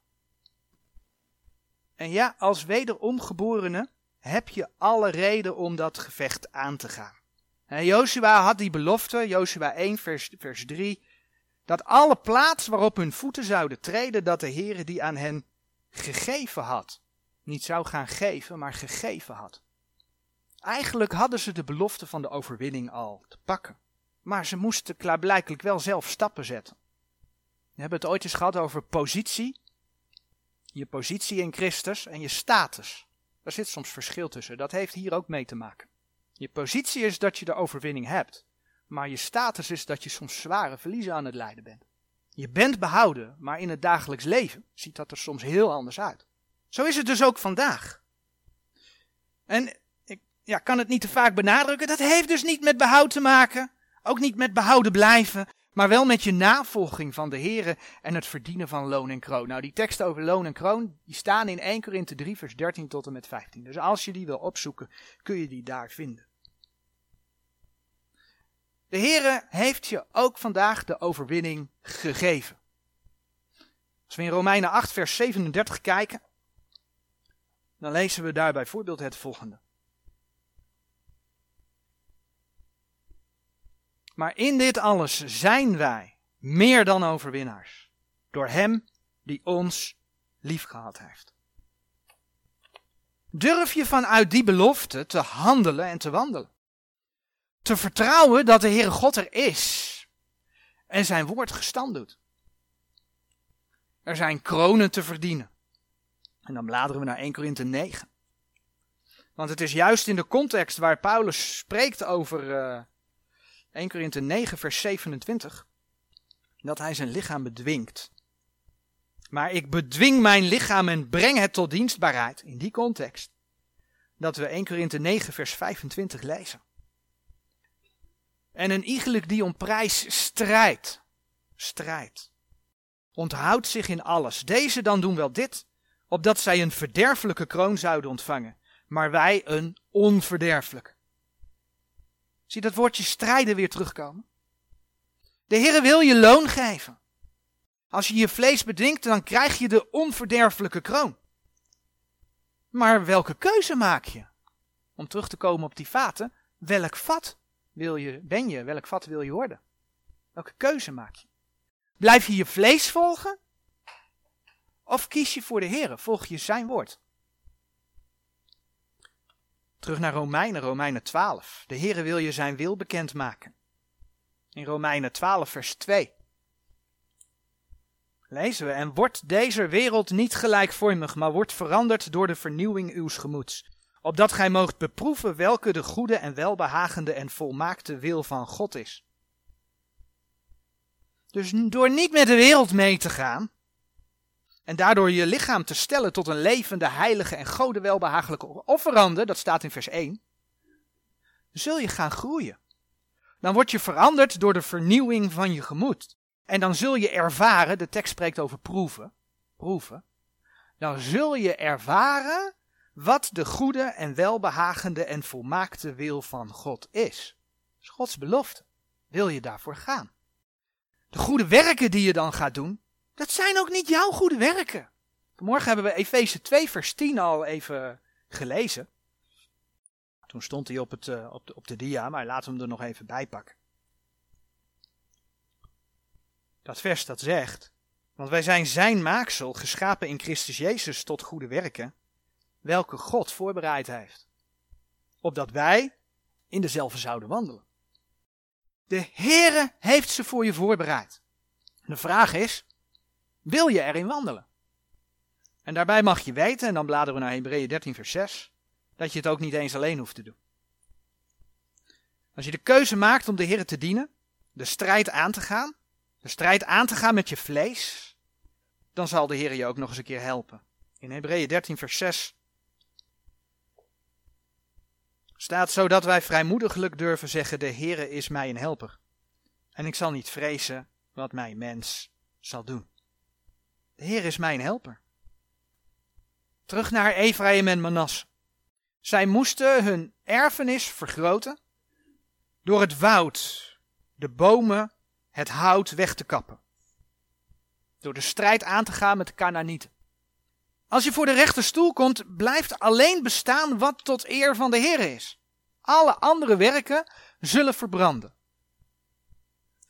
En 1.95 2.09
ja, 2.09 2.35
als 2.37 2.65
wederomgeborene 2.65 3.89
heb 4.19 4.49
je 4.49 4.69
alle 4.77 5.09
reden 5.09 5.55
om 5.55 5.75
dat 5.75 5.97
gevecht 5.97 6.51
aan 6.51 6.77
te 6.77 6.89
gaan. 6.89 7.21
Joshua 7.67 8.43
had 8.43 8.57
die 8.57 8.69
belofte, 8.69 9.27
Joshua 9.27 9.73
1 9.73 9.97
vers, 9.97 10.29
vers 10.37 10.65
3, 10.65 11.03
dat 11.65 11.83
alle 11.83 12.15
plaats 12.15 12.67
waarop 12.67 12.95
hun 12.95 13.11
voeten 13.11 13.43
zouden 13.43 13.79
treden, 13.79 14.23
dat 14.23 14.39
de 14.39 14.53
Heere 14.53 14.83
die 14.83 15.03
aan 15.03 15.15
hen 15.15 15.45
gegeven 15.89 16.63
had. 16.63 17.01
Niet 17.43 17.63
zou 17.63 17.85
gaan 17.85 18.07
geven, 18.07 18.59
maar 18.59 18.73
gegeven 18.73 19.35
had. 19.35 19.61
Eigenlijk 20.59 21.11
hadden 21.11 21.39
ze 21.39 21.51
de 21.51 21.63
belofte 21.63 22.07
van 22.07 22.21
de 22.21 22.29
overwinning 22.29 22.91
al 22.91 23.25
te 23.27 23.37
pakken. 23.45 23.77
Maar 24.21 24.45
ze 24.45 24.57
moesten 24.57 24.97
klaarblijkelijk 24.97 25.61
wel 25.61 25.79
zelf 25.79 26.09
stappen 26.09 26.45
zetten. 26.45 26.77
We 27.73 27.81
hebben 27.81 27.99
het 27.99 28.09
ooit 28.09 28.23
eens 28.23 28.33
gehad 28.33 28.55
over 28.55 28.81
positie. 28.81 29.59
Je 30.65 30.85
positie 30.85 31.37
in 31.37 31.53
Christus 31.53 32.05
en 32.05 32.19
je 32.19 32.27
status. 32.27 33.07
Daar 33.43 33.53
zit 33.53 33.67
soms 33.67 33.89
verschil 33.89 34.29
tussen. 34.29 34.57
Dat 34.57 34.71
heeft 34.71 34.93
hier 34.93 35.13
ook 35.13 35.27
mee 35.27 35.45
te 35.45 35.55
maken. 35.55 35.87
Je 36.33 36.49
positie 36.49 37.03
is 37.03 37.19
dat 37.19 37.37
je 37.37 37.45
de 37.45 37.53
overwinning 37.53 38.07
hebt. 38.07 38.45
Maar 38.93 39.09
je 39.09 39.15
status 39.15 39.71
is 39.71 39.85
dat 39.85 40.03
je 40.03 40.09
soms 40.09 40.41
zware 40.41 40.77
verliezen 40.77 41.13
aan 41.13 41.25
het 41.25 41.35
lijden 41.35 41.63
bent. 41.63 41.85
Je 42.29 42.49
bent 42.49 42.79
behouden, 42.79 43.35
maar 43.39 43.59
in 43.59 43.69
het 43.69 43.81
dagelijks 43.81 44.23
leven 44.23 44.65
ziet 44.73 44.95
dat 44.95 45.11
er 45.11 45.17
soms 45.17 45.43
heel 45.43 45.71
anders 45.71 45.99
uit. 45.99 46.25
Zo 46.69 46.83
is 46.83 46.95
het 46.95 47.05
dus 47.05 47.23
ook 47.23 47.37
vandaag. 47.37 48.01
En 49.45 49.77
ik 50.05 50.19
ja, 50.43 50.57
kan 50.57 50.77
het 50.77 50.87
niet 50.87 51.01
te 51.01 51.07
vaak 51.07 51.35
benadrukken, 51.35 51.87
dat 51.87 51.99
heeft 51.99 52.27
dus 52.27 52.43
niet 52.43 52.61
met 52.61 52.77
behoud 52.77 53.09
te 53.09 53.19
maken. 53.19 53.71
Ook 54.03 54.19
niet 54.19 54.35
met 54.35 54.53
behouden 54.53 54.91
blijven, 54.91 55.47
maar 55.71 55.89
wel 55.89 56.05
met 56.05 56.23
je 56.23 56.33
navolging 56.33 57.13
van 57.13 57.29
de 57.29 57.39
Here 57.39 57.77
en 58.01 58.15
het 58.15 58.25
verdienen 58.25 58.67
van 58.67 58.87
loon 58.87 59.09
en 59.09 59.19
kroon. 59.19 59.47
Nou, 59.47 59.61
die 59.61 59.73
teksten 59.73 60.05
over 60.05 60.23
loon 60.23 60.45
en 60.45 60.53
kroon, 60.53 60.97
die 61.05 61.15
staan 61.15 61.47
in 61.47 61.59
1 61.59 61.81
Korinthe 61.81 62.15
3 62.15 62.37
vers 62.37 62.55
13 62.55 62.87
tot 62.87 63.07
en 63.07 63.13
met 63.13 63.27
15. 63.27 63.63
Dus 63.63 63.77
als 63.77 64.05
je 64.05 64.13
die 64.13 64.25
wil 64.25 64.37
opzoeken, 64.37 64.89
kun 65.21 65.35
je 65.35 65.47
die 65.47 65.63
daar 65.63 65.89
vinden. 65.89 66.31
De 68.93 68.99
Heere 68.99 69.45
heeft 69.49 69.87
je 69.87 70.05
ook 70.11 70.37
vandaag 70.37 70.83
de 70.83 71.01
overwinning 71.01 71.69
gegeven. 71.81 72.59
Als 74.05 74.15
we 74.15 74.23
in 74.23 74.29
Romeinen 74.29 74.69
8 74.69 74.91
vers 74.91 75.15
37 75.15 75.81
kijken, 75.81 76.21
dan 77.77 77.91
lezen 77.91 78.23
we 78.23 78.31
daar 78.31 78.53
bijvoorbeeld 78.53 78.99
het 78.99 79.15
volgende. 79.15 79.59
Maar 84.15 84.37
in 84.37 84.57
dit 84.57 84.77
alles 84.77 85.23
zijn 85.25 85.77
wij 85.77 86.17
meer 86.37 86.85
dan 86.85 87.03
overwinnaars. 87.03 87.91
Door 88.31 88.47
Hem 88.47 88.85
die 89.23 89.41
ons 89.43 89.97
liefgehad 90.39 90.99
heeft. 90.99 91.33
Durf 93.29 93.73
je 93.73 93.85
vanuit 93.85 94.31
die 94.31 94.43
belofte 94.43 95.05
te 95.05 95.19
handelen 95.19 95.85
en 95.85 95.97
te 95.97 96.09
wandelen. 96.09 96.52
Te 97.63 97.77
vertrouwen 97.77 98.45
dat 98.45 98.61
de 98.61 98.69
Heere 98.69 98.91
God 98.91 99.15
er 99.15 99.33
is 99.33 100.07
en 100.87 101.05
zijn 101.05 101.25
woord 101.25 101.51
gestand 101.51 101.93
doet. 101.93 102.17
Er 104.03 104.15
zijn 104.15 104.41
kronen 104.41 104.91
te 104.91 105.03
verdienen. 105.03 105.49
En 106.41 106.53
dan 106.53 106.65
bladeren 106.65 107.01
we 107.01 107.07
naar 107.07 107.17
1 107.17 107.31
Korinthe 107.31 107.63
9. 107.63 108.09
Want 109.33 109.49
het 109.49 109.61
is 109.61 109.71
juist 109.71 110.07
in 110.07 110.15
de 110.15 110.27
context 110.27 110.77
waar 110.77 110.99
Paulus 110.99 111.57
spreekt 111.57 112.03
over 112.03 112.43
uh, 112.49 112.81
1 113.71 113.89
Korinthe 113.89 114.19
9, 114.19 114.57
vers 114.57 114.81
27, 114.81 115.67
dat 116.61 116.77
hij 116.77 116.93
zijn 116.93 117.09
lichaam 117.09 117.43
bedwingt. 117.43 118.11
Maar 119.29 119.51
ik 119.51 119.69
bedwing 119.69 120.21
mijn 120.21 120.43
lichaam 120.43 120.89
en 120.89 121.09
breng 121.09 121.37
het 121.37 121.53
tot 121.53 121.71
dienstbaarheid. 121.71 122.41
In 122.41 122.57
die 122.57 122.71
context. 122.71 123.31
Dat 124.17 124.35
we 124.35 124.45
1 124.45 124.65
Korinthe 124.65 124.97
9, 124.97 125.33
vers 125.33 125.53
25 125.53 126.21
lezen. 126.21 126.61
En 128.53 128.71
een 128.71 128.83
iegelijk 128.83 129.29
die 129.29 129.43
om 129.43 129.57
prijs 129.57 130.23
strijdt. 130.23 131.01
Strijd. 131.55 132.31
Onthoudt 133.13 133.67
zich 133.67 133.87
in 133.87 134.01
alles. 134.01 134.39
Deze 134.39 134.81
dan 134.81 135.01
doen 135.01 135.15
wel 135.15 135.31
dit, 135.31 135.65
opdat 136.07 136.39
zij 136.39 136.61
een 136.61 136.71
verderfelijke 136.71 137.45
kroon 137.45 137.77
zouden 137.77 138.09
ontvangen, 138.09 138.57
maar 138.87 139.11
wij 139.11 139.41
een 139.45 139.77
onverderfelijk. 139.89 140.95
Zie 142.45 142.61
dat 142.61 142.73
woordje 142.73 143.03
strijden 143.03 143.55
weer 143.55 143.69
terugkomen? 143.69 144.25
De 145.45 145.57
Heere 145.57 145.81
wil 145.81 145.99
je 145.99 146.19
loon 146.19 146.47
geven. 146.47 146.99
Als 147.89 148.07
je 148.07 148.15
je 148.15 148.27
vlees 148.27 148.63
bedingt, 148.63 149.03
dan 149.03 149.23
krijg 149.23 149.57
je 149.57 149.67
de 149.67 149.89
onverderfelijke 149.91 150.81
kroon. 150.81 151.17
Maar 152.69 153.05
welke 153.05 153.33
keuze 153.33 153.75
maak 153.75 154.05
je? 154.05 154.25
Om 154.95 155.07
terug 155.07 155.27
te 155.27 155.37
komen 155.37 155.65
op 155.65 155.75
die 155.75 155.87
vaten, 155.87 156.33
welk 156.57 156.95
vat 156.95 157.37
wil 157.73 157.95
je, 157.95 158.19
ben 158.23 158.49
je, 158.49 158.63
welk 158.63 158.87
vat 158.87 159.05
wil 159.05 159.21
je 159.21 159.31
worden? 159.31 159.61
Welke 160.31 160.53
keuze 160.57 160.91
maak 160.91 161.15
je? 161.15 161.27
Blijf 161.97 162.27
je 162.27 162.35
je 162.35 162.45
vlees 162.45 162.91
volgen? 162.91 163.39
Of 164.83 165.07
kies 165.07 165.33
je 165.33 165.41
voor 165.41 165.59
de 165.59 165.65
Heer, 165.65 165.97
volg 165.97 166.25
je 166.25 166.37
zijn 166.37 166.67
woord? 166.67 166.99
Terug 169.79 169.99
naar 169.99 170.13
Romeinen, 170.13 170.61
Romeinen 170.61 171.03
12. 171.03 171.63
De 171.67 171.77
Heere 171.79 172.01
wil 172.01 172.17
je 172.17 172.31
zijn 172.31 172.55
wil 172.55 172.75
bekendmaken. 172.75 173.55
In 174.49 174.65
Romeinen 174.65 175.11
12, 175.11 175.49
vers 175.49 175.75
2. 175.75 176.13
Lezen 178.27 178.65
we, 178.65 178.71
en 178.71 178.93
wordt 178.93 179.29
deze 179.29 179.67
wereld 179.67 180.09
niet 180.09 180.35
gelijkvormig, 180.35 181.15
maar 181.15 181.31
wordt 181.31 181.53
veranderd 181.53 182.11
door 182.11 182.27
de 182.27 182.35
vernieuwing 182.35 182.95
uws 182.95 183.17
gemoeds. 183.17 183.65
Opdat 184.05 184.31
gij 184.31 184.49
moogt 184.49 184.77
beproeven 184.77 185.35
welke 185.35 185.73
de 185.73 185.83
goede 185.83 186.15
en 186.15 186.33
welbehagende 186.33 187.13
en 187.13 187.29
volmaakte 187.29 187.97
wil 187.97 188.23
van 188.23 188.47
God 188.47 188.75
is. 188.75 189.05
Dus 191.27 191.51
door 191.55 191.89
niet 191.89 192.11
met 192.11 192.27
de 192.27 192.35
wereld 192.35 192.73
mee 192.73 192.97
te 192.97 193.09
gaan, 193.09 193.51
en 194.63 194.75
daardoor 194.75 195.11
je 195.11 195.25
lichaam 195.25 195.63
te 195.63 195.73
stellen 195.73 196.13
tot 196.13 196.27
een 196.27 196.41
levende, 196.41 196.87
heilige 196.87 197.35
en 197.35 197.45
gode 197.45 197.79
welbehagelijke 197.79 198.65
offerande, 198.65 199.25
dat 199.25 199.37
staat 199.37 199.63
in 199.63 199.71
vers 199.71 199.87
1, 199.89 200.21
zul 201.51 201.79
je 201.79 201.87
gaan 201.87 202.11
groeien. 202.11 202.59
Dan 203.39 203.53
word 203.53 203.71
je 203.71 203.79
veranderd 203.79 204.39
door 204.39 204.53
de 204.53 204.61
vernieuwing 204.61 205.33
van 205.33 205.53
je 205.53 205.61
gemoed. 205.61 206.17
En 206.45 206.59
dan 206.59 206.75
zul 206.75 206.95
je 206.95 207.09
ervaren, 207.09 207.77
de 207.77 207.89
tekst 207.89 208.11
spreekt 208.11 208.39
over 208.39 208.57
proeven, 208.57 209.13
proeven, 209.57 210.05
dan 210.77 210.99
zul 210.99 211.35
je 211.35 211.55
ervaren 211.55 212.55
wat 212.93 213.29
de 213.31 213.45
goede 213.45 213.83
en 213.83 214.15
welbehagende 214.15 215.03
en 215.03 215.23
volmaakte 215.23 215.93
wil 215.93 216.21
van 216.21 216.49
God 216.49 216.87
is. 216.91 217.37
Dat 217.73 217.81
is 217.81 217.89
Gods 217.89 218.17
belofte. 218.17 218.63
Wil 219.07 219.27
je 219.27 219.41
daarvoor 219.41 219.75
gaan? 219.75 220.11
De 221.09 221.19
goede 221.19 221.47
werken 221.47 221.91
die 221.91 222.05
je 222.05 222.13
dan 222.13 222.33
gaat 222.33 222.53
doen, 222.53 222.81
dat 223.13 223.29
zijn 223.31 223.59
ook 223.59 223.69
niet 223.69 223.87
jouw 223.87 224.11
goede 224.11 224.37
werken. 224.37 224.89
Vanmorgen 225.35 225.67
hebben 225.67 225.85
we 225.85 225.93
Efeze 225.93 226.41
2 226.41 226.69
vers 226.69 226.93
10 226.93 227.19
al 227.19 227.45
even 227.45 228.01
gelezen. 228.27 228.89
Toen 230.25 230.41
stond 230.41 230.67
hij 230.67 230.77
op, 230.77 230.91
het, 230.91 231.07
eh, 231.07 231.33
op, 231.33 231.47
de, 231.47 231.55
op 231.55 231.67
de 231.67 231.75
dia, 231.75 232.09
maar 232.09 232.25
laten 232.25 232.45
we 232.45 232.51
hem 232.51 232.61
er 232.61 232.67
nog 232.67 232.81
even 232.81 233.05
bij 233.05 233.27
pakken. 233.27 233.55
Dat 236.61 236.81
vers 236.81 237.05
dat 237.05 237.19
zegt, 237.19 237.71
want 238.15 238.29
wij 238.29 238.41
zijn 238.41 238.65
zijn 238.65 239.01
maaksel, 239.01 239.53
geschapen 239.53 240.07
in 240.07 240.19
Christus 240.19 240.57
Jezus 240.57 241.03
tot 241.03 241.21
goede 241.21 241.47
werken, 241.47 241.93
welke 242.63 242.97
God 242.97 243.31
voorbereid 243.31 243.87
heeft, 243.87 244.27
opdat 245.19 245.51
wij 245.51 245.95
in 246.47 246.61
dezelfde 246.61 246.97
zouden 246.97 247.29
wandelen. 247.29 247.63
De 248.87 249.09
Heere 249.13 249.73
heeft 249.79 250.09
ze 250.09 250.23
voor 250.23 250.45
je 250.45 250.53
voorbereid. 250.53 251.21
De 251.85 251.97
vraag 251.97 252.33
is, 252.33 252.65
wil 253.41 253.67
je 253.67 253.81
erin 253.81 254.07
wandelen? 254.07 254.47
En 255.63 255.73
daarbij 255.73 256.03
mag 256.03 256.19
je 256.19 256.33
weten, 256.33 256.67
en 256.67 256.73
dan 256.73 256.85
bladeren 256.85 257.13
we 257.13 257.19
naar 257.19 257.31
Hebreeën 257.31 257.67
13 257.67 257.93
vers 257.93 258.11
6, 258.11 258.51
dat 258.95 259.11
je 259.11 259.17
het 259.17 259.27
ook 259.27 259.39
niet 259.39 259.53
eens 259.53 259.75
alleen 259.75 259.97
hoeft 259.97 260.15
te 260.15 260.23
doen. 260.23 260.37
Als 262.35 262.45
je 262.45 262.51
de 262.51 262.57
keuze 262.57 262.95
maakt 262.95 263.27
om 263.27 263.35
de 263.35 263.43
Heer 263.43 263.65
te 263.65 263.77
dienen, 263.77 264.09
de 264.51 264.65
strijd 264.65 265.09
aan 265.09 265.31
te 265.31 265.41
gaan, 265.41 265.75
de 266.19 266.29
strijd 266.29 266.63
aan 266.63 266.85
te 266.85 266.95
gaan 266.95 267.13
met 267.13 267.29
je 267.29 267.37
vlees, 267.37 268.15
dan 268.93 269.07
zal 269.07 269.27
de 269.27 269.35
Heer 269.35 269.53
je 269.53 269.65
ook 269.65 269.77
nog 269.77 269.89
eens 269.89 269.97
een 269.97 270.03
keer 270.03 270.21
helpen. 270.21 270.61
In 270.99 271.11
Hebreeën 271.11 271.47
13 271.47 271.77
vers 271.77 271.97
6 271.97 272.35
staat 275.43 275.71
zodat 275.71 276.03
wij 276.03 276.21
vrijmoediglijk 276.21 276.97
durven 276.97 277.29
zeggen, 277.29 277.59
de 277.59 277.71
Heere 277.71 278.09
is 278.09 278.27
mij 278.27 278.49
een 278.49 278.57
helper. 278.57 278.99
En 279.71 279.85
ik 279.85 279.95
zal 279.95 280.11
niet 280.11 280.29
vrezen 280.29 280.89
wat 281.13 281.31
mijn 281.31 281.57
mens 281.57 282.11
zal 282.39 282.63
doen. 282.63 282.87
De 283.95 284.03
Heer 284.03 284.25
is 284.25 284.37
mijn 284.37 284.61
helper. 284.61 284.99
Terug 286.65 286.91
naar 286.91 287.13
Ephraim 287.13 287.67
en 287.67 287.81
Manas. 287.81 288.25
Zij 288.99 289.25
moesten 289.25 289.83
hun 289.83 290.13
erfenis 290.23 290.85
vergroten 290.85 291.59
door 292.61 292.81
het 292.81 292.99
woud, 292.99 293.79
de 294.15 294.29
bomen, 294.29 294.93
het 295.31 295.49
hout 295.49 295.91
weg 295.91 296.13
te 296.13 296.23
kappen. 296.23 296.59
Door 297.99 298.13
de 298.13 298.21
strijd 298.21 298.63
aan 298.63 298.83
te 298.83 298.91
gaan 298.91 299.17
met 299.17 299.27
de 299.27 299.33
Canaanieten. 299.33 299.91
Als 300.93 301.03
je 301.03 301.11
voor 301.11 301.25
de 301.25 301.33
rechterstoel 301.33 301.93
komt, 301.93 302.35
blijft 302.37 302.79
alleen 302.79 303.23
bestaan 303.23 303.77
wat 303.77 304.03
tot 304.03 304.29
eer 304.29 304.55
van 304.55 304.71
de 304.71 304.77
Heer 304.77 304.99
is. 304.99 305.39
Alle 305.81 306.15
andere 306.15 306.57
werken 306.57 307.11
zullen 307.39 307.73
verbranden. 307.73 308.33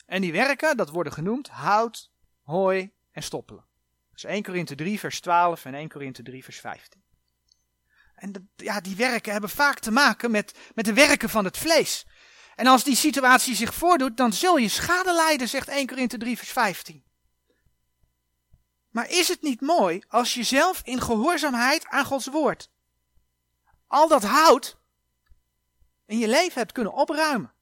En 0.06 0.22
die 0.22 0.32
werken, 0.32 0.78
dat 0.78 0.89
worden 0.89 1.13
genoemd 1.13 1.48
hout, 1.50 2.12
hooi 2.44 2.94
en 3.12 3.24
stoppelen. 3.24 3.66
Dus 4.12 4.24
1 4.24 4.44
Korinthe 4.44 4.76
3 4.76 5.00
vers 5.00 5.22
12 5.22 5.66
en 5.66 5.74
1 5.74 5.89
Korinthe 5.89 6.24
3 6.24 6.44
vers 6.44 6.60
15. 6.60 7.04
En 8.16 8.52
ja, 8.56 8.82
die 8.82 8.96
werken 8.96 9.32
hebben 9.32 9.50
vaak 9.50 9.80
te 9.80 9.92
maken 9.92 10.32
met, 10.32 10.58
met 10.76 10.86
de 10.86 10.94
werken 10.94 11.30
van 11.30 11.46
het 11.46 11.58
vlees. 11.58 12.06
En 12.56 12.68
als 12.68 12.84
die 12.84 12.96
situatie 12.96 13.56
zich 13.56 13.74
voordoet, 13.74 14.18
dan 14.18 14.34
zul 14.34 14.58
je 14.58 14.70
schade 14.70 15.13
lijden, 15.13 15.50
zegt 15.50 15.68
1 15.68 15.88
Korinthe 15.88 16.18
3 16.18 16.38
vers 16.38 16.52
15. 16.52 17.04
Maar 18.94 19.10
is 19.10 19.28
het 19.28 19.42
niet 19.42 19.62
mooi 19.62 20.04
als 20.08 20.34
je 20.34 20.44
zelf 20.44 20.82
in 20.84 21.02
gehoorzaamheid 21.02 21.86
aan 21.88 22.06
Gods 22.06 22.28
woord 22.28 22.72
al 23.94 24.08
dat 24.08 24.24
hout 24.24 24.78
in 26.06 26.18
je 26.18 26.28
leven 26.28 26.60
hebt 26.60 26.72
kunnen 26.72 26.94
opruimen. 26.94 27.54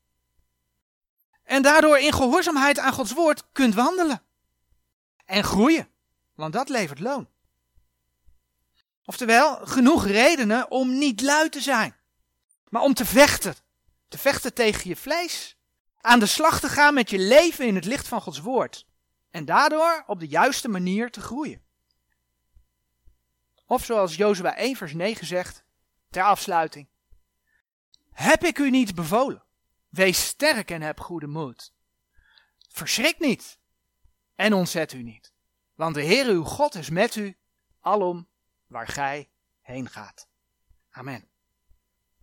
En 1.44 1.62
daardoor 1.62 1.98
in 1.98 2.13
gehoorzaamheid 2.13 2.80
aan 2.80 2.94
Gods 2.94 3.13
woord 3.13 3.44
kunt 3.52 3.76
wandelen. 3.76 4.22
En 5.26 5.44
groeien, 5.44 5.89
want 6.36 6.54
dat 6.54 6.70
levert 6.70 7.00
loon. 7.00 7.28
Oftewel, 9.06 9.65
genoeg 9.65 10.06
redenen 10.06 10.72
om 10.72 10.98
niet 10.98 11.22
lui 11.22 11.50
te 11.50 11.62
zijn, 11.62 11.96
maar 12.70 12.82
om 12.82 12.94
te 12.94 13.06
vechten. 13.06 13.56
Te 14.08 14.17
vechten 14.17 14.54
tegen 14.54 14.89
je 14.89 14.96
vlees. 14.96 15.58
Aan 16.02 16.20
de 16.20 16.26
slag 16.26 16.60
te 16.60 16.70
gaan 16.70 16.94
met 16.94 17.10
je 17.10 17.20
leven 17.20 17.65
in 17.65 17.76
het 17.76 17.86
licht 17.86 18.08
van 18.08 18.22
Gods 18.22 18.39
woord. 18.39 18.86
En 19.32 19.46
daardoor 19.46 20.04
op 20.08 20.20
de 20.20 20.28
juiste 20.28 20.67
manier 20.67 21.12
te 21.12 21.22
groeien. 21.22 21.62
Of 23.65 23.86
zoals 23.86 24.15
Jozua 24.15 24.56
1 24.56 24.76
vers 24.76 24.94
9 24.94 25.26
zegt, 25.26 25.63
ter 26.10 26.24
afsluiting. 26.24 26.89
Heb 28.12 28.44
ik 28.44 28.58
u 28.58 28.70
niet 28.70 28.96
bevolen? 28.96 29.44
Wees 29.89 30.26
sterk 30.26 30.72
en 30.72 30.82
heb 30.82 31.00
goede 31.00 31.28
moed. 31.28 31.74
Verschrik 32.70 33.20
niet 33.20 33.60
en 34.36 34.54
ontzet 34.54 34.94
u 34.94 35.04
niet. 35.04 35.34
Want 35.76 35.96
de 35.96 36.02
Heer 36.02 36.26
uw 36.26 36.44
God 36.44 36.76
is 36.76 36.89
met 36.89 37.15
u, 37.15 37.38
alom 37.80 38.28
waar 38.67 38.88
gij 38.88 39.29
heen 39.62 39.90
gaat. 39.90 40.27
Amen. 40.90 41.31